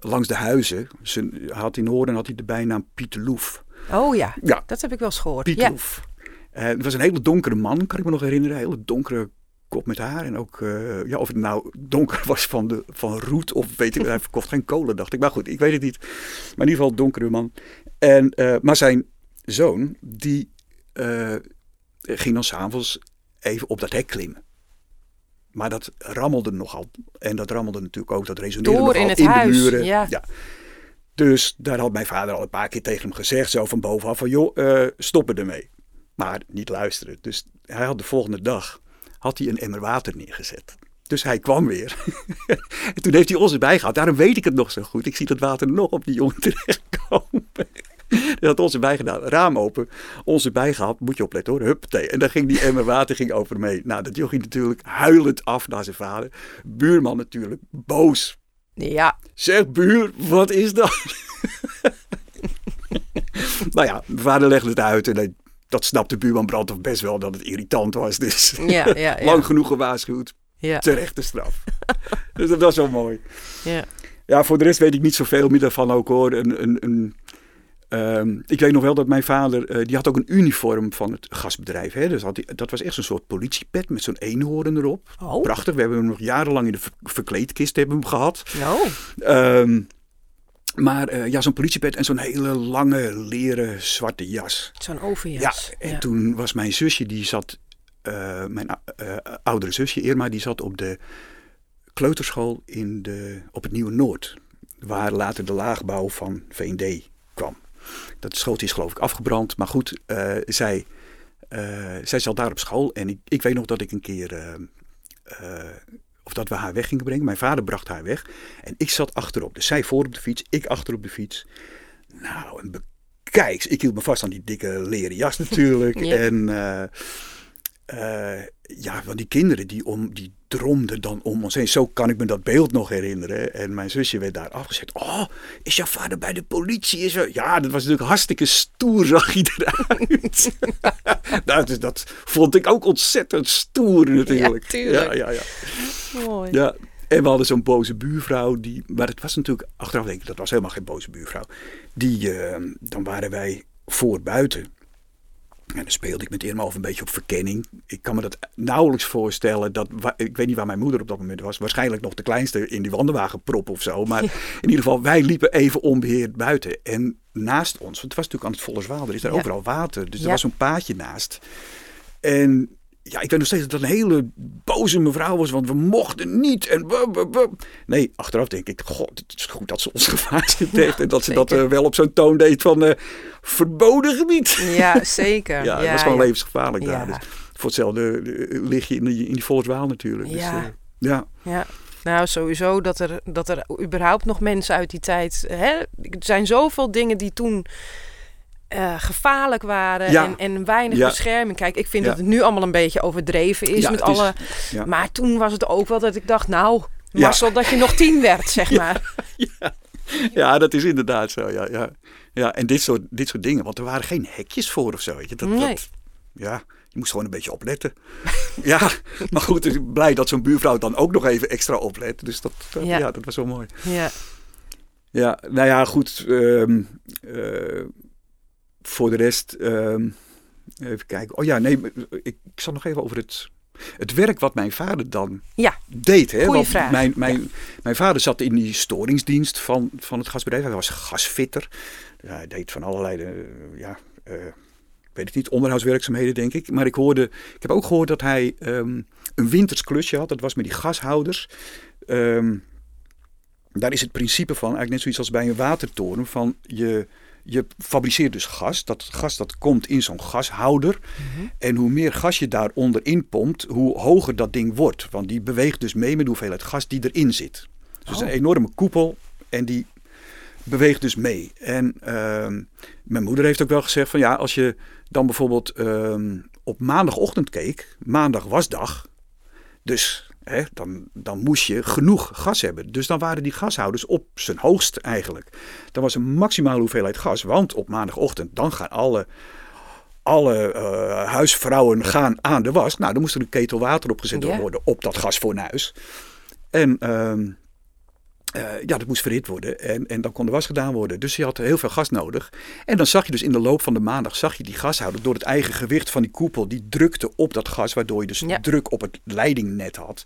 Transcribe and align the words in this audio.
langs 0.00 0.28
de 0.28 0.34
huizen. 0.34 0.88
Ze 1.02 1.48
had 1.52 1.76
in 1.76 1.86
Hoorn 1.86 2.14
had 2.14 2.26
hij 2.26 2.34
de 2.34 2.44
bijnaam 2.44 2.86
Pieter 2.94 3.20
Loef. 3.20 3.64
Oh 3.92 4.16
ja, 4.16 4.34
Ja. 4.42 4.62
dat 4.66 4.80
heb 4.80 4.92
ik 4.92 4.98
wel 4.98 5.08
eens 5.08 5.18
gehoord. 5.18 5.46
Ja. 5.48 5.68
Loef. 5.70 6.08
Eh, 6.54 6.64
het 6.64 6.84
was 6.84 6.94
een 6.94 7.00
hele 7.00 7.22
donkere 7.22 7.54
man, 7.54 7.86
kan 7.86 7.98
ik 7.98 8.04
me 8.04 8.10
nog 8.10 8.20
herinneren. 8.20 8.56
Een 8.56 8.62
hele 8.62 8.84
donkere 8.84 9.30
kop 9.68 9.86
met 9.86 9.98
haar. 9.98 10.24
En 10.24 10.38
ook, 10.38 10.60
eh, 10.60 11.06
ja, 11.06 11.16
of 11.18 11.28
het 11.28 11.36
nou 11.36 11.70
donker 11.78 12.22
was 12.32 12.46
van, 12.46 12.66
de, 12.66 12.82
van 12.86 13.18
roet 13.18 13.52
of 13.52 13.76
weet 13.76 13.96
ik, 13.96 14.06
hij 14.06 14.20
verkocht 14.20 14.48
geen 14.48 14.64
kolen, 14.64 14.96
dacht 14.96 15.12
ik. 15.12 15.20
Maar 15.20 15.30
goed, 15.30 15.48
ik 15.48 15.58
weet 15.58 15.72
het 15.72 15.82
niet. 15.82 15.98
Maar 16.00 16.66
in 16.66 16.72
ieder 16.72 16.74
geval 16.74 16.88
een 16.88 16.96
donkere 16.96 17.30
man. 17.30 17.52
En, 17.98 18.30
eh, 18.30 18.56
maar 18.62 18.76
zijn 18.76 19.06
zoon, 19.44 19.96
die 20.00 20.52
ging 22.02 22.34
dan 22.34 22.44
s'avonds 22.44 22.98
even 23.40 23.68
op 23.68 23.80
dat 23.80 23.92
hek 23.92 24.06
klimmen. 24.06 24.42
Maar 25.50 25.70
dat 25.70 25.90
rammelde 25.98 26.52
nogal. 26.52 26.90
En 27.18 27.36
dat 27.36 27.50
rammelde 27.50 27.80
natuurlijk 27.80 28.16
ook, 28.16 28.26
dat 28.26 28.38
resoneerde 28.38 28.78
Door 28.78 28.86
nogal 28.86 29.02
in 29.02 29.08
het 29.08 29.16
de 29.16 29.24
huis, 29.26 29.56
muren. 29.56 29.84
ja. 29.84 30.24
Dus 31.14 31.54
daar 31.58 31.78
had 31.78 31.92
mijn 31.92 32.06
vader 32.06 32.34
al 32.34 32.42
een 32.42 32.48
paar 32.48 32.68
keer 32.68 32.82
tegen 32.82 33.02
hem 33.02 33.12
gezegd, 33.12 33.50
zo 33.50 33.64
van 33.64 33.80
bovenaf, 33.80 34.18
van 34.18 34.28
joh, 34.28 34.56
stoppen 34.96 35.34
ermee. 35.34 35.70
Maar 36.14 36.42
niet 36.46 36.68
luisteren. 36.68 37.18
Dus 37.20 37.46
hij 37.62 37.86
had 37.86 37.98
de 37.98 38.04
volgende 38.04 38.42
dag 38.42 38.80
had 39.18 39.38
hij 39.38 39.48
een 39.48 39.58
emmer 39.58 39.80
water 39.80 40.16
neergezet. 40.16 40.74
Dus 41.06 41.22
hij 41.22 41.38
kwam 41.38 41.66
weer. 41.66 41.96
en 42.94 43.02
toen 43.02 43.14
heeft 43.14 43.28
hij 43.28 43.38
ons 43.38 43.52
erbij 43.52 43.78
gehad. 43.78 43.94
Daarom 43.94 44.16
weet 44.16 44.36
ik 44.36 44.44
het 44.44 44.54
nog 44.54 44.70
zo 44.70 44.82
goed. 44.82 45.06
Ik 45.06 45.16
zie 45.16 45.26
dat 45.26 45.38
water 45.38 45.72
nog 45.72 45.90
op 45.90 46.04
die 46.04 46.14
jongen 46.14 46.40
terechtkomen. 46.50 47.48
Hij 48.08 48.48
had 48.48 48.60
ons 48.60 48.74
erbij 48.74 48.96
gedaan. 48.96 49.20
Raam 49.20 49.58
open. 49.58 49.88
Ons 50.24 50.44
erbij. 50.44 50.76
Moet 50.98 51.16
je 51.16 51.22
opletten 51.22 51.52
hoor. 51.52 51.62
Huppatee. 51.62 52.08
En 52.08 52.18
dan 52.18 52.30
ging 52.30 52.48
die 52.48 52.60
emmer 52.60 52.84
water 52.84 53.16
ging 53.16 53.32
over 53.32 53.58
mee. 53.58 53.80
Nou, 53.84 54.02
dat 54.02 54.16
jochie 54.16 54.38
natuurlijk 54.38 54.80
huilend 54.82 55.44
af 55.44 55.68
naar 55.68 55.84
zijn 55.84 55.96
vader. 55.96 56.32
Buurman 56.64 57.16
natuurlijk 57.16 57.60
boos. 57.70 58.38
Ja. 58.74 59.18
Zeg 59.34 59.68
buur, 59.68 60.10
wat 60.16 60.50
is 60.50 60.72
dat? 60.72 60.90
nou 63.70 63.86
ja, 63.86 64.02
mijn 64.06 64.22
vader 64.22 64.48
legde 64.48 64.68
het 64.68 64.80
uit 64.80 65.08
en 65.08 65.36
dat 65.74 65.84
snapte 65.84 66.18
buurman 66.18 66.46
Brandhoff 66.46 66.80
best 66.80 67.00
wel 67.00 67.18
dat 67.18 67.34
het 67.34 67.42
irritant 67.42 67.94
was. 67.94 68.18
Dus 68.18 68.54
ja, 68.66 68.86
ja, 68.86 68.96
ja. 69.18 69.24
lang 69.24 69.46
genoeg 69.46 69.66
gewaarschuwd. 69.66 70.34
Ja. 70.58 70.78
Terechte 70.78 71.22
straf. 71.22 71.64
dus 72.32 72.48
dat 72.48 72.60
was 72.60 72.76
wel 72.76 72.88
mooi. 72.88 73.20
Ja. 73.64 73.84
ja, 74.26 74.44
voor 74.44 74.58
de 74.58 74.64
rest 74.64 74.78
weet 74.78 74.94
ik 74.94 75.02
niet 75.02 75.14
zoveel 75.14 75.48
meer 75.48 75.60
daarvan 75.60 75.90
ook 75.90 76.08
hoor. 76.08 76.32
Een, 76.32 76.62
een, 76.62 76.76
een, 76.80 77.14
um, 77.88 78.42
ik 78.46 78.60
weet 78.60 78.72
nog 78.72 78.82
wel 78.82 78.94
dat 78.94 79.06
mijn 79.06 79.22
vader, 79.22 79.70
uh, 79.70 79.84
die 79.84 79.96
had 79.96 80.08
ook 80.08 80.16
een 80.16 80.34
uniform 80.34 80.92
van 80.92 81.12
het 81.12 81.26
gasbedrijf. 81.30 81.92
Hè? 81.92 82.08
Dus 82.08 82.22
had 82.22 82.34
die, 82.34 82.54
dat 82.54 82.70
was 82.70 82.82
echt 82.82 82.94
zo'n 82.94 83.04
soort 83.04 83.26
politiepet 83.26 83.88
met 83.88 84.02
zo'n 84.02 84.16
eenhoorn 84.18 84.76
erop. 84.76 85.10
Oh. 85.22 85.42
Prachtig. 85.42 85.74
We 85.74 85.80
hebben 85.80 85.98
hem 85.98 86.06
nog 86.06 86.20
jarenlang 86.20 86.66
in 86.66 86.72
de 86.72 86.78
ver 86.78 86.92
verkleedkist 87.02 87.76
hebben 87.76 87.96
hem 87.96 88.06
gehad. 88.06 88.42
Oh. 88.62 89.58
Um, 89.58 89.86
maar 90.74 91.12
uh, 91.12 91.26
ja, 91.26 91.40
zo'n 91.40 91.52
politiepet 91.52 91.96
en 91.96 92.04
zo'n 92.04 92.18
hele 92.18 92.54
lange 92.54 93.16
leren 93.16 93.82
zwarte 93.82 94.28
jas. 94.28 94.72
Zo'n 94.78 95.00
overjas. 95.00 95.72
Ja, 95.78 95.88
en 95.88 96.00
toen 96.00 96.34
was 96.34 96.52
mijn 96.52 96.72
zusje, 96.72 97.06
die 97.06 97.24
zat, 97.24 97.58
uh, 98.02 98.46
mijn 98.46 98.66
uh, 99.02 99.16
oudere 99.42 99.72
zusje 99.72 100.00
Irma, 100.00 100.28
die 100.28 100.40
zat 100.40 100.60
op 100.60 100.76
de 100.76 100.98
kleuterschool 101.92 102.62
in 102.64 103.02
de, 103.02 103.42
op 103.50 103.62
het 103.62 103.72
Nieuwe 103.72 103.90
Noord. 103.90 104.36
Waar 104.78 105.12
later 105.12 105.44
de 105.44 105.52
laagbouw 105.52 106.08
van 106.08 106.42
VND 106.48 107.10
kwam. 107.34 107.56
Dat 108.18 108.36
schooltje 108.36 108.66
is 108.66 108.72
geloof 108.72 108.90
ik 108.90 108.98
afgebrand. 108.98 109.56
Maar 109.56 109.66
goed, 109.66 110.00
zij, 110.44 110.86
zij 112.02 112.18
zat 112.18 112.36
daar 112.36 112.50
op 112.50 112.58
school. 112.58 112.92
En 112.92 113.08
ik, 113.08 113.18
ik 113.28 113.42
weet 113.42 113.54
nog 113.54 113.64
dat 113.66 113.80
ik 113.80 113.92
een 113.92 114.00
keer 114.00 114.58
of 116.24 116.32
dat 116.32 116.48
we 116.48 116.54
haar 116.54 116.72
weg 116.72 116.88
gingen 116.88 117.04
brengen. 117.04 117.24
Mijn 117.24 117.36
vader 117.36 117.64
bracht 117.64 117.88
haar 117.88 118.02
weg 118.02 118.26
en 118.62 118.74
ik 118.76 118.90
zat 118.90 119.14
achterop. 119.14 119.54
Dus 119.54 119.66
zij 119.66 119.82
voor 119.82 120.04
op 120.04 120.14
de 120.14 120.20
fiets, 120.20 120.44
ik 120.48 120.66
achter 120.66 120.94
op 120.94 121.02
de 121.02 121.08
fiets. 121.08 121.46
Nou, 122.20 122.62
en 122.62 122.82
bekijk, 123.22 123.64
ik 123.64 123.80
hield 123.80 123.94
me 123.94 124.00
vast 124.00 124.22
aan 124.22 124.30
die 124.30 124.44
dikke 124.44 124.88
leren 124.88 125.16
jas 125.16 125.38
natuurlijk. 125.38 126.00
En 126.24 126.48
uh, 126.48 126.82
uh, 127.94 128.42
ja, 128.62 129.02
want 129.04 129.18
die 129.18 129.26
kinderen 129.26 129.66
die, 129.66 129.84
om, 129.84 130.14
die 130.14 130.34
dromden 130.48 131.00
dan 131.00 131.20
om 131.22 131.44
ons 131.44 131.54
heen. 131.54 131.68
Zo 131.68 131.86
kan 131.86 132.08
ik 132.08 132.16
me 132.16 132.24
dat 132.24 132.42
beeld 132.42 132.72
nog 132.72 132.88
herinneren. 132.88 133.54
En 133.54 133.74
mijn 133.74 133.90
zusje 133.90 134.18
werd 134.18 134.34
daar 134.34 134.48
afgezet. 134.50 134.92
Oh, 134.92 135.24
is 135.62 135.76
jouw 135.76 135.86
vader 135.86 136.18
bij 136.18 136.32
de 136.32 136.42
politie? 136.42 137.00
Is 137.00 137.14
er... 137.14 137.30
Ja, 137.32 137.60
dat 137.60 137.70
was 137.70 137.82
natuurlijk 137.82 138.08
hartstikke 138.08 138.46
stoer, 138.46 139.06
zag 139.16 139.32
hij 139.32 139.44
eruit. 139.56 140.50
nou, 141.44 141.64
dus 141.64 141.78
dat 141.78 142.04
vond 142.24 142.54
ik 142.54 142.66
ook 142.66 142.84
ontzettend 142.84 143.48
stoer 143.48 144.10
natuurlijk. 144.10 144.72
Ja, 144.72 144.80
ja, 144.80 145.12
ja, 145.12 145.30
ja. 145.30 145.42
Mooi. 146.26 146.52
Ja. 146.52 146.74
En 147.08 147.22
we 147.22 147.28
hadden 147.28 147.46
zo'n 147.46 147.62
boze 147.62 147.94
buurvrouw. 147.94 148.60
Die, 148.60 148.82
maar 148.86 149.08
het 149.08 149.20
was 149.20 149.36
natuurlijk, 149.36 149.68
achteraf 149.76 150.06
denk 150.06 150.20
ik, 150.20 150.26
dat 150.26 150.38
was 150.38 150.50
helemaal 150.50 150.70
geen 150.70 150.84
boze 150.84 151.10
buurvrouw. 151.10 151.44
Die, 151.94 152.32
uh, 152.32 152.56
dan 152.80 153.04
waren 153.04 153.30
wij 153.30 153.62
voor 153.86 154.20
buiten. 154.20 154.64
En 155.66 155.82
dan 155.82 155.90
speelde 155.90 156.24
ik 156.24 156.30
met 156.30 156.44
Irma 156.44 156.62
of 156.62 156.74
een 156.74 156.80
beetje 156.80 157.00
op 157.00 157.08
verkenning. 157.08 157.66
Ik 157.86 158.02
kan 158.02 158.14
me 158.14 158.20
dat 158.20 158.38
nauwelijks 158.54 159.04
voorstellen. 159.04 159.72
Dat, 159.72 159.88
ik 160.16 160.36
weet 160.36 160.46
niet 160.46 160.56
waar 160.56 160.66
mijn 160.66 160.78
moeder 160.78 161.00
op 161.00 161.08
dat 161.08 161.18
moment 161.18 161.40
was. 161.40 161.58
Waarschijnlijk 161.58 162.02
nog 162.02 162.14
de 162.14 162.22
kleinste 162.22 162.68
in 162.68 162.82
die 162.82 162.90
wandelwagen 162.90 163.42
prop 163.42 163.70
of 163.70 163.82
zo. 163.82 164.04
Maar 164.04 164.22
in 164.22 164.30
ieder 164.68 164.84
geval, 164.84 165.02
wij 165.02 165.22
liepen 165.22 165.52
even 165.52 165.82
onbeheerd 165.82 166.36
buiten. 166.36 166.78
En 166.82 167.18
naast 167.32 167.78
ons, 167.78 168.00
want 168.00 168.02
het 168.02 168.14
was 168.14 168.24
natuurlijk 168.24 168.44
aan 168.44 168.52
het 168.52 168.60
Vollerswaal. 168.60 169.08
Er 169.08 169.14
is 169.14 169.20
daar 169.20 169.32
overal 169.32 169.62
water. 169.62 170.10
Dus 170.10 170.22
er 170.22 170.30
was 170.30 170.42
een 170.42 170.56
paadje 170.56 170.94
naast. 170.94 171.38
En 172.20 172.76
ja, 173.06 173.20
ik 173.20 173.30
weet 173.30 173.38
nog 173.38 173.46
steeds 173.46 173.62
dat 173.62 173.72
het 173.72 173.82
een 173.82 173.96
hele 173.96 174.28
boze 174.64 174.98
mevrouw 174.98 175.36
was, 175.36 175.50
want 175.50 175.66
we 175.66 175.74
mochten 175.74 176.40
niet. 176.40 176.66
En 176.66 176.86
nee, 177.86 178.12
achteraf 178.16 178.48
denk 178.48 178.68
ik, 178.68 178.82
god, 178.84 179.10
het 179.14 179.32
is 179.36 179.46
goed 179.46 179.68
dat 179.68 179.80
ze 179.80 179.92
ons 179.92 180.06
gewaarschuwd 180.14 180.70
heeft. 180.70 181.00
en 181.00 181.08
dat 181.08 181.24
ze 181.24 181.32
dat 181.32 181.52
uh, 181.52 181.64
wel 181.64 181.84
op 181.84 181.94
zo'n 181.94 182.12
toon 182.12 182.36
deed 182.36 182.62
van 182.62 182.84
uh, 182.84 182.90
verboden 183.40 184.16
gebied. 184.16 184.74
Ja, 184.76 185.04
zeker. 185.04 185.64
ja, 185.64 185.80
dat 185.80 185.90
was 185.90 186.02
gewoon 186.02 186.18
levensgevaarlijk 186.18 186.84
daar. 186.84 187.06
Dus 187.06 187.16
voor 187.52 187.64
hetzelfde 187.64 188.20
uh, 188.20 188.68
lig 188.68 188.88
je 188.88 188.94
in 188.94 189.04
die, 189.04 189.26
in 189.26 189.32
die 189.32 189.44
Volkswaal 189.44 189.86
natuurlijk. 189.86 190.30
Dus, 190.30 190.40
ja. 190.40 190.74
ja. 190.98 191.26
ja. 191.42 191.66
Nou, 192.04 192.26
sowieso 192.26 192.80
dat 192.80 192.98
er, 192.98 193.20
dat 193.24 193.48
er 193.48 193.64
überhaupt 193.80 194.24
nog 194.24 194.40
mensen 194.40 194.74
uit 194.74 194.90
die 194.90 195.00
tijd... 195.00 195.44
Hè, 195.48 195.78
er 195.78 195.86
zijn 196.18 196.46
zoveel 196.46 196.90
dingen 196.90 197.18
die 197.18 197.32
toen 197.32 197.66
uh, 198.74 198.94
gevaarlijk 198.98 199.62
waren 199.62 200.06
en, 200.06 200.38
en 200.38 200.64
weinig 200.64 200.98
bescherming. 200.98 201.56
Kijk, 201.56 201.76
ik 201.76 201.86
vind 201.86 202.04
dat 202.04 202.16
het 202.16 202.26
nu 202.26 202.42
allemaal 202.42 202.62
een 202.62 202.70
beetje 202.70 203.00
overdreven 203.00 203.66
is 203.66 203.90
met 203.90 204.02
alle. 204.02 204.32
maar 204.86 205.12
toen 205.12 205.38
was 205.38 205.52
het 205.52 205.66
ook 205.66 205.88
wel 205.88 205.98
dat 205.98 206.16
ik 206.16 206.28
dacht, 206.28 206.48
nou, 206.48 206.82
Marcel, 207.12 207.52
dat 207.52 207.66
je 207.66 207.76
nog 207.76 207.94
tien 207.94 208.20
werd, 208.20 208.50
zeg 208.50 208.70
maar. 208.70 209.02
Ja. 210.34 210.58
dat 210.58 210.74
is 210.74 210.84
inderdaad 210.84 211.30
zo. 211.30 211.50
Ja, 211.50 211.68
ja. 211.70 211.90
ja 212.32 212.54
en 212.54 212.66
dit 212.66 212.82
soort, 212.82 213.00
dit 213.10 213.28
soort 213.28 213.42
dingen, 213.42 213.64
want 213.64 213.78
er 213.78 213.84
waren 213.84 214.04
geen 214.04 214.26
hekjes 214.30 214.70
voor 214.70 214.92
of 214.92 215.00
zo. 215.00 215.16
Weet 215.16 215.28
je. 215.28 215.36
Dat, 215.36 215.48
nee. 215.48 215.58
dat, 215.58 215.88
ja, 216.32 216.62
je 216.88 216.98
moest 216.98 217.10
gewoon 217.10 217.24
een 217.24 217.30
beetje 217.30 217.52
opletten. 217.52 217.92
ja, 218.62 218.90
maar 219.30 219.42
goed, 219.42 219.66
ik 219.66 219.92
blij 219.92 220.14
dat 220.14 220.28
zo'n 220.28 220.42
buurvrouw 220.42 220.78
dan 220.78 220.96
ook 220.96 221.12
nog 221.12 221.26
even 221.26 221.48
extra 221.48 221.76
oplet. 221.76 222.24
Dus 222.24 222.40
dat, 222.40 222.52
ja. 222.82 223.10
dat 223.10 223.24
was 223.24 223.36
wel 223.36 223.46
mooi. 223.46 223.66
Ja. 223.82 224.10
Ja, 225.10 225.38
nou 225.48 225.66
ja, 225.66 225.84
goed. 225.84 226.24
Um, 226.28 226.88
voor 228.88 229.10
de 229.10 229.16
rest, 229.16 229.52
ehm, 229.52 230.08
even 230.78 231.06
kijken. 231.06 231.36
Oh 231.36 231.44
ja, 231.44 231.58
nee, 231.58 231.80
ik, 232.10 232.36
ik 232.54 232.60
zal 232.60 232.72
nog 232.72 232.84
even 232.84 233.02
over 233.02 233.16
het, 233.16 233.48
het 233.96 234.14
werk 234.14 234.40
wat 234.40 234.54
mijn 234.54 234.72
vader 234.72 235.10
dan 235.10 235.40
ja. 235.54 235.78
deed. 235.86 236.32
Hè? 236.32 236.46
Want 236.46 236.68
vraag. 236.68 236.90
Mijn, 236.90 237.12
mijn, 237.16 237.50
mijn 237.82 237.96
vader 237.96 238.20
zat 238.20 238.40
in 238.40 238.54
die 238.54 238.72
storingsdienst 238.72 239.60
van, 239.60 239.90
van 239.96 240.18
het 240.18 240.28
gasbedrijf. 240.28 240.64
Hij 240.64 240.74
was 240.74 240.88
gasfitter. 240.88 241.68
hij 242.26 242.46
deed 242.46 242.72
van 242.72 242.82
allerlei, 242.82 243.16
uh, 243.22 243.30
ja, 243.78 243.98
uh, 244.28 244.34
weet 245.12 245.28
ik 245.28 245.34
niet, 245.34 245.48
onderhoudswerkzaamheden 245.48 246.34
denk 246.34 246.52
ik. 246.52 246.70
Maar 246.70 246.86
ik 246.86 246.94
hoorde, 246.94 247.22
ik 247.54 247.62
heb 247.62 247.70
ook 247.70 247.84
gehoord 247.84 248.08
dat 248.08 248.20
hij 248.20 248.54
um, 248.60 249.06
een 249.34 249.48
wintersklusje 249.48 250.16
had. 250.16 250.28
Dat 250.28 250.40
was 250.40 250.54
met 250.54 250.64
die 250.64 250.74
gashouders. 250.74 251.48
Um, 252.06 252.64
daar 253.72 253.92
is 253.92 254.00
het 254.00 254.12
principe 254.12 254.54
van, 254.54 254.68
eigenlijk 254.68 254.90
net 254.90 255.00
zoiets 255.00 255.18
als 255.18 255.30
bij 255.30 255.48
een 255.48 255.56
watertoren, 255.56 256.26
van 256.26 256.56
je 256.62 257.06
je 257.44 257.66
fabriceert 257.78 258.32
dus 258.32 258.46
gas. 258.46 258.84
Dat 258.84 259.02
gas 259.02 259.36
dat 259.36 259.58
komt 259.58 259.86
in 259.86 260.02
zo'n 260.02 260.20
gashouder. 260.20 260.98
Mhm. 260.98 261.46
En 261.58 261.76
hoe 261.76 261.90
meer 261.90 262.12
gas 262.12 262.38
je 262.38 262.48
daaronder 262.48 263.06
inpompt, 263.06 263.62
hoe 263.68 263.98
hoger 263.98 264.36
dat 264.36 264.52
ding 264.52 264.76
wordt. 264.76 265.08
Want 265.10 265.28
die 265.28 265.40
beweegt 265.40 265.80
dus 265.80 265.94
mee 265.94 266.16
met 266.16 266.24
de 266.24 266.30
hoeveelheid 266.30 266.62
gas 266.62 266.88
die 266.88 267.10
erin 267.10 267.34
zit. 267.34 267.68
Dus 268.04 268.16
oh. 268.16 268.22
een 268.22 268.28
enorme 268.28 268.68
koepel 268.74 269.16
en 269.48 269.64
die 269.64 269.86
beweegt 270.62 271.00
dus 271.00 271.14
mee. 271.14 271.52
En 271.54 271.94
uh, 272.06 272.46
mijn 273.02 273.24
moeder 273.24 273.44
heeft 273.44 273.62
ook 273.62 273.68
wel 273.68 273.82
gezegd 273.82 274.10
van 274.10 274.20
ja, 274.20 274.34
als 274.34 274.54
je 274.54 274.76
dan 275.08 275.26
bijvoorbeeld 275.26 275.78
uh, 275.78 276.16
op 276.62 276.80
maandagochtend 276.80 277.50
keek, 277.50 277.96
maandag 277.98 278.44
was 278.44 278.68
dag. 278.68 279.06
Dus 279.82 280.30
Hè, 280.44 280.62
dan, 280.72 281.08
dan 281.12 281.38
moest 281.38 281.64
je 281.64 281.82
genoeg 281.82 282.30
gas 282.32 282.60
hebben. 282.60 282.92
Dus 282.92 283.06
dan 283.06 283.18
waren 283.18 283.42
die 283.42 283.52
gashouders 283.52 284.06
op 284.06 284.26
zijn 284.34 284.58
hoogst 284.58 284.96
eigenlijk. 284.96 285.48
Dan 285.92 286.02
was 286.02 286.14
een 286.14 286.34
maximale 286.34 286.80
hoeveelheid 286.80 287.18
gas. 287.18 287.42
Want 287.42 287.74
op 287.74 287.88
maandagochtend 287.88 288.56
dan 288.56 288.72
gaan 288.72 288.90
alle, 288.90 289.26
alle 290.22 290.72
uh, 290.74 291.32
huisvrouwen 291.32 292.04
gaan 292.04 292.36
aan 292.40 292.62
de 292.62 292.72
was. 292.72 292.96
Nou, 292.96 293.12
dan 293.12 293.22
moest 293.22 293.34
er 293.34 293.40
een 293.40 293.48
ketel 293.48 293.78
water 293.78 294.10
opgezet 294.10 294.44
worden 294.44 294.80
op 294.84 295.02
dat 295.02 295.18
gasfornuis. 295.18 295.94
En 296.70 296.96
uh, 297.00 297.54
uh, 298.56 298.62
ja, 298.86 298.98
dat 298.98 299.06
moest 299.06 299.22
verhit 299.22 299.46
worden 299.46 299.78
en, 299.78 300.06
en 300.06 300.20
dan 300.20 300.32
kon 300.32 300.46
de 300.46 300.52
was 300.52 300.66
gedaan 300.66 300.92
worden. 300.92 301.20
Dus 301.20 301.36
je 301.36 301.44
had 301.44 301.58
heel 301.58 301.78
veel 301.78 301.88
gas 301.88 302.10
nodig. 302.10 302.52
En 302.84 302.96
dan 302.96 303.06
zag 303.06 303.24
je 303.24 303.30
dus 303.30 303.42
in 303.42 303.52
de 303.52 303.58
loop 303.58 303.82
van 303.82 303.94
de 303.94 304.00
maandag, 304.00 304.36
zag 304.36 304.54
je 304.54 304.62
die 304.62 304.74
gashouder 304.74 305.22
door 305.22 305.34
het 305.34 305.42
eigen 305.42 305.74
gewicht 305.74 306.10
van 306.10 306.22
die 306.22 306.30
koepel, 306.30 306.68
die 306.68 306.86
drukte 306.88 307.32
op 307.36 307.54
dat 307.54 307.68
gas, 307.68 307.92
waardoor 307.92 308.20
je 308.20 308.26
dus 308.26 308.44
druk 308.60 308.92
op 308.92 309.00
het 309.00 309.20
leidingnet 309.24 309.96
had. 309.96 310.24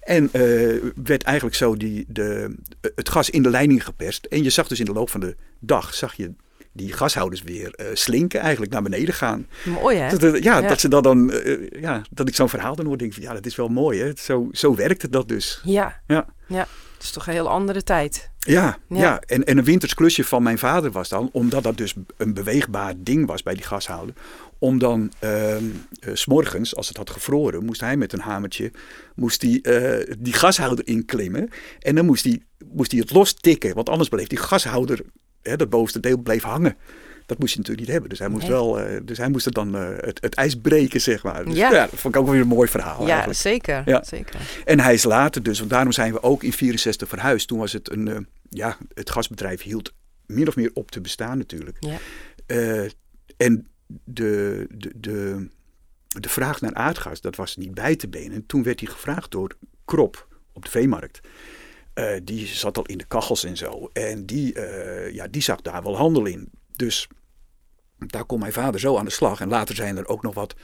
En 0.00 0.24
uh, 0.32 0.92
werd 1.04 1.22
eigenlijk 1.22 1.56
zo 1.56 1.76
die, 1.76 2.04
de, 2.08 2.54
het 2.94 3.08
gas 3.08 3.30
in 3.30 3.42
de 3.42 3.50
leiding 3.50 3.84
geperst. 3.84 4.24
En 4.24 4.42
je 4.42 4.50
zag 4.50 4.68
dus 4.68 4.78
in 4.80 4.84
de 4.84 4.92
loop 4.92 5.10
van 5.10 5.20
de 5.20 5.36
dag, 5.58 5.94
zag 5.94 6.14
je 6.14 6.32
die 6.72 6.92
gashouders 6.92 7.42
weer 7.42 7.74
uh, 7.80 7.86
slinken, 7.92 8.40
eigenlijk 8.40 8.72
naar 8.72 8.82
beneden 8.82 9.14
gaan. 9.14 9.46
Mooi 9.64 9.96
hè? 9.96 10.16
Dat, 10.16 10.42
ja, 10.42 10.60
dat 10.60 10.80
ze 10.80 10.88
dat 10.88 11.02
dan, 11.02 11.32
ja, 11.80 12.02
dat 12.10 12.28
ik 12.28 12.34
zo'n 12.34 12.48
verhaal 12.48 12.76
dan 12.76 12.86
hoor, 12.86 12.98
denk 12.98 13.12
van 13.12 13.22
ja, 13.22 13.32
dat 13.32 13.46
is 13.46 13.56
wel 13.56 13.68
mooi 13.68 14.00
hè. 14.00 14.12
Zo, 14.16 14.48
zo 14.52 14.74
werkte 14.74 15.08
dat 15.08 15.28
dus. 15.28 15.60
Ja. 15.64 16.00
Ja. 16.06 16.26
ja. 16.46 16.66
Het 16.94 17.02
is 17.02 17.10
toch 17.10 17.26
een 17.26 17.32
heel 17.32 17.48
andere 17.48 17.82
tijd. 17.82 18.30
Ja, 18.38 18.78
Ja. 18.88 18.98
ja. 18.98 19.20
En, 19.20 19.44
en 19.44 19.58
een 19.58 19.64
winters 19.64 19.94
klusje 19.94 20.24
van 20.24 20.42
mijn 20.42 20.58
vader 20.58 20.90
was 20.90 21.08
dan, 21.08 21.28
omdat 21.32 21.62
dat 21.62 21.76
dus 21.76 21.94
een 22.16 22.34
beweegbaar 22.34 22.94
ding 22.96 23.26
was 23.26 23.42
bij 23.42 23.54
die 23.54 23.64
gashouder, 23.64 24.14
om 24.58 24.78
dan 24.78 25.12
ehm 25.18 25.64
eh, 26.00 26.14
s 26.14 26.20
smorgens, 26.20 26.76
als 26.76 26.88
het 26.88 26.96
had 26.96 27.10
gevroren, 27.10 27.64
moest 27.64 27.80
hij 27.80 27.96
met 27.96 28.12
een 28.12 28.20
hamertje 28.20 28.70
moest 29.14 29.42
hij, 29.42 29.60
eh, 29.60 30.14
die 30.18 30.32
gashouder 30.32 30.86
inklimmen. 30.86 31.48
En 31.78 31.94
dan 31.94 32.04
moest 32.04 32.24
hij, 32.24 32.42
moest 32.72 32.92
het 32.92 33.12
lostikken, 33.12 33.74
want 33.74 33.88
anders 33.88 34.08
bleef 34.08 34.26
die 34.26 34.38
gashouder, 34.38 35.00
hè, 35.42 35.56
dat 35.56 35.70
bovenste 35.70 36.00
deel, 36.00 36.18
bleef 36.18 36.42
hangen. 36.42 36.76
Dat 37.26 37.38
moest 37.38 37.52
je 37.52 37.58
natuurlijk 37.58 37.86
niet 37.86 37.92
hebben. 37.96 38.10
Dus 38.10 38.18
hij 38.18 38.28
moest, 38.28 38.42
Nee. 38.42 38.50
wel, 38.50 38.80
eh, 38.80 39.00
dus 39.02 39.18
hij 39.18 39.28
moest 39.28 39.46
er 39.46 39.52
dan 39.52 39.76
eh, 39.76 39.88
het, 39.96 40.22
het 40.22 40.34
ijs 40.34 40.54
breken, 40.54 41.00
zeg 41.00 41.22
maar. 41.22 41.44
Dus, 41.44 41.56
Ja. 41.56 41.72
ja. 41.72 41.86
dat 41.90 42.00
vond 42.00 42.14
ik 42.14 42.20
ook 42.20 42.28
weer 42.28 42.40
een 42.40 42.46
mooi 42.46 42.68
verhaal 42.68 43.02
ja, 43.02 43.08
eigenlijk. 43.08 43.38
zeker. 43.38 43.82
Ja. 43.86 44.04
zeker. 44.04 44.40
En 44.64 44.80
hij 44.80 44.94
is 44.94 45.04
later 45.04 45.42
dus, 45.42 45.58
want 45.58 45.70
daarom 45.70 45.92
zijn 45.92 46.12
we 46.12 46.22
ook 46.22 46.42
in 46.42 46.52
64 46.52 47.08
verhuisd. 47.08 47.48
Toen 47.48 47.58
was 47.58 47.72
het 47.72 47.90
een, 47.90 48.08
eh, 48.08 48.18
ja, 48.48 48.76
het 48.94 49.10
gasbedrijf 49.10 49.62
hield 49.62 49.92
min 50.26 50.48
of 50.48 50.56
meer 50.56 50.70
op 50.74 50.90
te 50.90 51.00
bestaan 51.00 51.38
natuurlijk. 51.38 51.76
Ja. 51.80 51.98
En 53.36 53.68
de, 54.04 54.66
de, 54.70 54.92
de, 54.96 55.48
de 56.20 56.28
vraag 56.28 56.60
naar 56.60 56.74
aardgas, 56.74 57.20
dat 57.20 57.36
was 57.36 57.56
niet 57.56 57.74
bij 57.74 57.96
te 57.96 58.08
benen. 58.08 58.32
En 58.32 58.46
toen 58.46 58.62
werd 58.62 58.80
hij 58.80 58.88
gevraagd 58.88 59.30
door 59.30 59.56
Krop 59.84 60.28
op 60.52 60.64
de 60.64 60.70
veemarkt. 60.70 61.20
Eh, 61.94 62.06
die 62.22 62.46
zat 62.46 62.78
al 62.78 62.84
in 62.84 62.98
de 62.98 63.04
kachels 63.04 63.44
en 63.44 63.56
zo. 63.56 63.88
En 63.92 64.26
die, 64.26 64.54
ja, 65.12 65.28
die 65.28 65.42
zag 65.42 65.60
daar 65.60 65.82
wel 65.82 65.96
handel 65.96 66.24
in. 66.24 66.48
Dus 66.76 67.08
daar 67.98 68.24
kon 68.24 68.38
mijn 68.38 68.52
vader 68.52 68.80
zo 68.80 68.96
aan 68.98 69.04
de 69.04 69.10
slag. 69.10 69.40
En 69.40 69.48
later 69.48 69.74
zijn 69.74 69.96
er 69.96 70.06
ook 70.08 70.22
nog 70.22 70.34
wat 70.34 70.54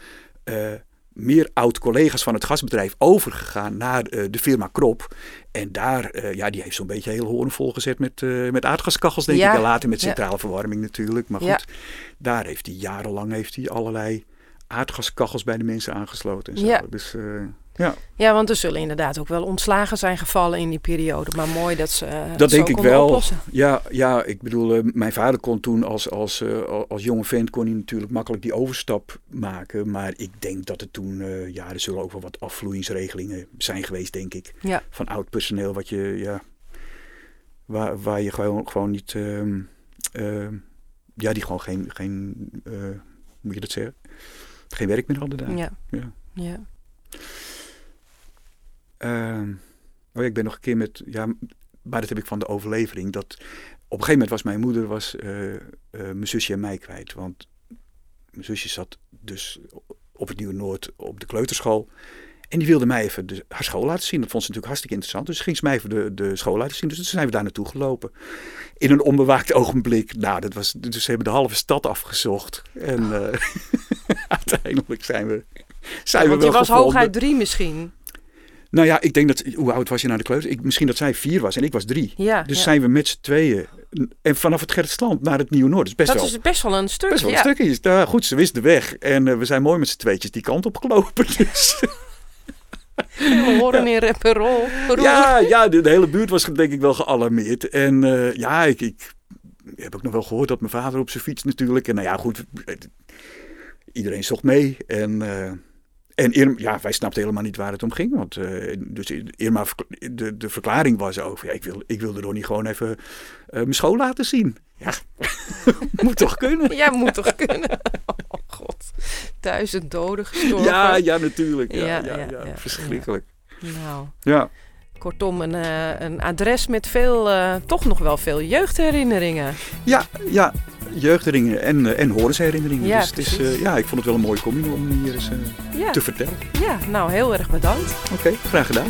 eh, 0.45 0.73
meer 1.09 1.51
oud-collega's 1.55 2.23
van 2.23 2.35
het 2.35 2.45
gasbedrijf 2.45 2.95
overgegaan 2.99 3.77
naar 3.77 4.03
eh, 4.03 4.25
de 4.31 4.39
firma 4.39 4.67
Krop. 4.73 5.15
En 5.51 5.73
daar, 5.73 6.05
eh, 6.05 6.35
ja, 6.35 6.51
die 6.51 6.63
heeft 6.63 6.75
zo'n 6.77 6.87
beetje 6.87 7.11
heel 7.11 7.27
hoorn 7.27 7.51
volgezet 7.51 7.99
met, 7.99 8.21
met 8.53 8.65
aardgaskachels, 8.65 9.27
denk 9.27 9.39
Ja. 9.39 9.51
ik. 9.51 9.57
En 9.57 9.63
later 9.63 9.89
met 9.89 10.01
Ja. 10.01 10.07
centrale 10.07 10.39
verwarming 10.39 10.81
natuurlijk. 10.81 11.29
Maar 11.29 11.41
goed, 11.41 11.49
Ja. 11.49 11.61
daar 12.19 12.45
heeft 12.47 12.67
hij 12.67 12.75
jarenlang 12.75 13.33
heeft 13.33 13.55
hij 13.57 13.69
allerlei 13.69 14.25
aardgaskachels 14.67 15.45
bij 15.45 15.57
de 15.59 15.65
mensen 15.65 15.95
aangesloten. 15.95 16.53
En 16.53 16.59
zo. 16.59 16.67
Ja. 16.67 16.83
Dus 16.91 17.15
ja, 17.81 17.95
Ja, 18.17 18.33
want 18.33 18.51
er 18.51 18.57
zullen 18.57 18.81
inderdaad 18.81 19.19
ook 19.19 19.29
wel 19.29 19.45
ontslagen 19.45 19.99
zijn 19.99 20.19
gevallen 20.19 20.59
in 20.59 20.71
die 20.71 20.79
periode. 20.79 21.37
Maar 21.37 21.49
mooi 21.49 21.77
dat 21.77 21.91
ze 21.91 22.07
eh, 22.07 22.37
dat 22.37 22.51
denk 22.51 22.69
ik 22.69 22.77
wel. 22.77 23.05
oplossen. 23.05 23.39
Ja, 23.51 23.83
ja, 23.91 24.25
ik 24.25 24.43
bedoel, 24.43 24.75
eh, 24.75 24.83
mijn 24.85 25.13
vader 25.13 25.41
kon 25.41 25.61
toen 25.61 25.85
als, 25.85 26.11
als, 26.11 26.41
eh, 26.41 26.83
als 26.89 27.03
jonge 27.03 27.25
vent 27.25 27.51
kon 27.51 27.67
hij 27.67 27.75
natuurlijk 27.75 28.13
makkelijk 28.13 28.43
die 28.43 28.55
overstap 28.55 29.21
maken. 29.27 29.91
Maar 29.91 30.13
ik 30.17 30.31
denk 30.39 30.67
dat 30.67 30.81
er 30.81 30.91
toen, 30.91 31.23
ja, 31.53 31.71
er 31.73 31.81
zullen 31.81 32.03
ook 32.03 32.13
wel 32.13 32.21
wat 32.21 32.41
afvloeingsregelingen 32.41 33.47
zijn 33.59 33.85
geweest, 33.85 34.13
denk 34.13 34.35
ik. 34.35 34.55
Ja. 34.61 34.83
Van 34.91 35.07
oud 35.07 35.31
personeel, 35.31 35.73
wat 35.73 35.89
je, 35.89 36.17
ja, 36.17 36.43
waar, 37.65 38.01
waar 38.03 38.21
je 38.21 38.31
gewoon, 38.33 38.69
gewoon 38.69 38.91
niet, 38.91 39.15
ehm, 39.15 39.61
ehm, 40.13 40.55
ja, 41.15 41.33
die 41.33 41.43
gewoon 41.43 41.61
geen, 41.61 41.85
geen 41.89 42.35
hoe 43.41 43.49
moet 43.49 43.55
je 43.55 43.61
dat 43.61 43.71
zeggen? 43.71 43.95
Geen 44.69 44.89
werk 44.89 45.07
meer 45.07 45.19
hadden 45.19 45.39
daar. 45.39 45.57
Ja. 45.57 45.71
Ja. 45.91 46.13
ja. 46.33 46.61
Ehm, 49.01 49.51
oh 50.13 50.23
ja, 50.23 50.23
ik 50.23 50.35
ben 50.35 50.45
nog 50.45 50.55
een 50.55 50.61
keer 50.61 50.77
met, 50.77 51.03
ja, 51.05 51.27
maar 51.83 52.01
dat 52.01 52.09
heb 52.09 52.19
ik 52.19 52.27
van 52.27 52.39
de 52.39 52.49
overlevering. 52.49 53.13
Dat 53.13 53.37
op 53.89 53.99
een 53.99 54.05
gegeven 54.05 54.13
moment 54.13 54.31
was 54.31 54.43
mijn 54.43 54.61
moeder 54.61 54.87
was, 54.87 55.17
eh, 55.17 55.55
mijn 55.91 56.29
zusje 56.29 56.53
en 56.53 56.61
mij 56.61 56.79
kwijt. 56.79 57.13
Want 57.13 57.47
mijn 58.31 58.45
zusje 58.45 58.69
zat 58.69 58.99
dus 59.11 59.61
op 60.13 60.29
het 60.29 60.39
Nieuwe 60.39 60.55
Noord 60.55 60.91
op 60.97 61.21
de 61.21 61.27
kleuterschool. 61.27 61.89
En 62.49 62.59
die 62.59 62.69
wilde 62.69 62.87
mij 62.87 63.03
even 63.03 63.27
de, 63.27 63.45
haar 63.49 63.65
school 63.65 63.85
laten 63.85 64.07
zien. 64.07 64.21
Dat 64.21 64.31
vond 64.31 64.43
ze 64.43 64.49
natuurlijk 64.49 64.67
hartstikke 64.67 64.95
interessant. 64.95 65.27
Dus 65.27 65.41
ging 65.41 65.57
ze 65.57 65.65
mij 65.65 65.75
even 65.75 65.91
de, 65.91 66.15
de 66.15 66.37
school 66.37 66.57
laten 66.57 66.77
zien. 66.77 66.89
Dus 66.89 66.99
toen 66.99 67.07
zijn 67.07 67.27
we 67.27 67.33
daar 67.33 67.43
naartoe 67.43 67.69
gelopen. 67.69 68.11
In 68.77 68.91
een 68.91 69.03
onbewaakt 69.03 69.53
ogenblik. 69.53 70.17
Nou, 70.17 70.41
dat 70.41 70.55
was, 70.55 70.73
dus 70.73 71.03
ze 71.03 71.11
hebben 71.11 71.33
de 71.33 71.39
halve 71.39 71.55
stad 71.55 71.87
afgezocht. 71.87 72.63
En 72.73 73.13
eh, 73.13 73.41
uiteindelijk 74.39 75.05
zijn 75.05 75.27
we, 75.27 75.45
zijn 76.05 76.23
we 76.23 76.29
Want 76.29 76.43
wel 76.43 76.51
je 76.51 76.59
was 76.59 76.69
gevonden. 76.69 76.93
hooguit 76.93 77.13
drie 77.13 77.35
misschien. 77.35 77.93
Nou 78.71 78.87
ja, 78.87 79.01
ik 79.01 79.13
denk 79.13 79.29
dat. 79.29 79.43
Hoe 79.55 79.73
oud 79.73 79.89
was 79.89 80.03
je 80.03 80.09
naar 80.09 80.17
de 80.19 80.23
kleuter? 80.25 80.51
Ik, 80.51 80.63
misschien 80.63 80.87
dat 80.87 80.97
zij 80.97 81.15
vier 81.15 81.41
was 81.41 81.57
en 81.57 81.63
ik 81.63 81.73
was 81.73 81.85
drie. 81.85 82.13
Ja, 82.17 82.43
Dus 82.43 82.57
ja. 82.57 82.63
zijn 82.63 82.81
we 82.81 82.89
met 82.89 83.09
z'n 83.09 83.19
tweeën. 83.21 83.67
En 84.23 84.37
vanaf 84.37 84.61
het 84.61 84.73
Gertsland 84.73 85.23
naar 85.23 85.39
het 85.39 85.51
Nieuwe 85.51 85.69
Noord. 85.69 85.79
Dat 85.83 85.89
is 85.89 85.95
best 85.95 86.09
dat 86.13 86.17
wel, 86.17 86.27
is 86.27 86.39
best 86.41 86.63
wel 86.63 86.75
een 86.77 86.89
stuk. 86.89 87.11
best 87.11 87.23
wel 87.23 87.31
ja. 87.31 87.47
een 87.47 87.55
stukje. 87.55 87.79
Nou, 87.83 88.07
goed, 88.07 88.25
ze 88.25 88.35
wist 88.35 88.55
de 88.55 88.61
weg. 88.61 88.95
En 88.97 89.29
eh, 89.29 89.37
we 89.39 89.45
zijn 89.45 89.63
mooi 89.63 89.79
met 89.79 89.89
z'n 89.89 89.97
tweetjes 89.99 90.31
die 90.31 90.43
kant 90.43 90.67
op 90.67 90.77
gelopen. 90.77 91.27
Dus, 91.37 91.81
We 93.19 93.57
horen 93.61 93.87
in 93.87 93.99
rep 93.99 94.25
en 94.25 94.33
roll. 94.33 94.69
Roer. 94.89 95.01
ja, 95.03 95.39
ja 95.39 95.69
de, 95.69 95.81
de 95.81 95.89
hele 95.91 96.09
buurt 96.09 96.31
was 96.31 96.45
denk 96.45 96.73
ik 96.73 96.81
wel 96.81 96.95
gealarmeerd. 96.95 97.69
En 97.69 98.05
eh, 98.05 98.33
ja, 98.35 98.65
ik, 98.65 98.81
ik 98.81 99.15
heb 99.77 99.95
ook 99.95 100.03
nog 100.03 100.13
wel 100.13 100.23
gehoord 100.23 100.49
dat 100.49 100.61
mijn 100.61 100.73
vader 100.73 101.01
op 101.01 101.11
zijn 101.11 101.23
fiets 101.23 101.43
natuurlijk. 101.43 101.89
En 101.89 101.95
nou 101.95 102.07
ja, 102.07 102.17
goed. 102.17 102.45
Iedereen 103.93 104.25
zocht 104.25 104.43
mee. 104.43 104.77
En. 104.87 105.23
eh, 105.23 105.53
en 106.21 106.33
Irma, 106.33 106.55
ja, 106.57 106.79
wij 106.83 106.93
snapten 106.93 107.21
helemaal 107.23 107.43
niet 107.43 107.57
waar 107.57 107.73
het 107.73 107.83
om 107.83 107.93
ging. 107.93 108.15
Want 108.15 108.37
eh, 108.37 108.77
dus 108.79 109.11
Irma, 109.37 109.65
de, 110.13 110.37
de 110.37 110.49
verklaring 110.49 110.99
was 110.99 111.19
ook, 111.19 111.39
ja, 111.43 111.51
ik, 111.51 111.65
wil, 111.65 111.83
ik 111.87 112.01
wilde 112.01 112.21
Ronnie 112.21 112.45
gewoon 112.45 112.67
even 112.67 112.97
eh, 113.47 113.61
mijn 113.61 113.75
school 113.75 113.97
laten 113.97 114.25
zien. 114.25 114.57
Ja, 114.77 114.93
moet 116.05 116.17
toch 116.17 116.37
kunnen? 116.37 116.77
Ja, 116.77 116.91
moet 116.91 117.15
toch 117.15 117.35
kunnen. 117.35 117.69
Oh 118.33 118.41
god. 118.47 118.91
Duizend 119.41 119.91
doden 119.91 120.27
gestorven. 120.27 120.67
Ja, 120.67 120.97
ja, 120.97 121.17
natuurlijk. 121.19 121.73
Ja, 121.73 121.87
ja, 122.05 122.17
ja. 122.31 122.57
Verschrikkelijk. 122.57 123.25
Nou, 123.61 124.07
Ja. 124.21 124.51
Kortom, 125.01 125.41
een, 125.41 125.55
eh, 125.55 126.01
een 126.01 126.23
adres 126.23 126.67
met 126.67 126.87
veel, 126.87 127.31
eh, 127.31 127.55
toch 127.67 127.85
nog 127.85 127.99
wel 127.99 128.17
veel 128.17 128.43
jeugdherinneringen. 128.43 129.55
Ja, 129.85 130.03
ja, 130.31 130.53
jeugdherinneringen 130.93 131.63
en, 131.63 131.97
eh, 131.97 132.03
en 132.03 132.11
horensherinneringen. 132.11 132.87
Ja, 132.87 132.99
dus 132.99 133.09
het 133.09 133.19
is, 133.19 133.37
ja, 133.61 133.77
ik 133.77 133.85
vond 133.87 133.97
het 133.97 134.05
wel 134.05 134.15
een 134.15 134.21
mooie 134.21 134.41
commune 134.41 134.73
om 134.73 134.89
hier 135.03 135.15
eens 135.15 135.31
Ja, 135.77 135.91
te 135.91 136.01
vertellen. 136.01 136.33
ja, 136.61 136.79
nou 136.91 137.11
heel 137.13 137.33
erg 137.33 137.51
bedankt. 137.51 137.95
Oké, 138.13 138.33
graag 138.49 138.67
gedaan. 138.67 138.87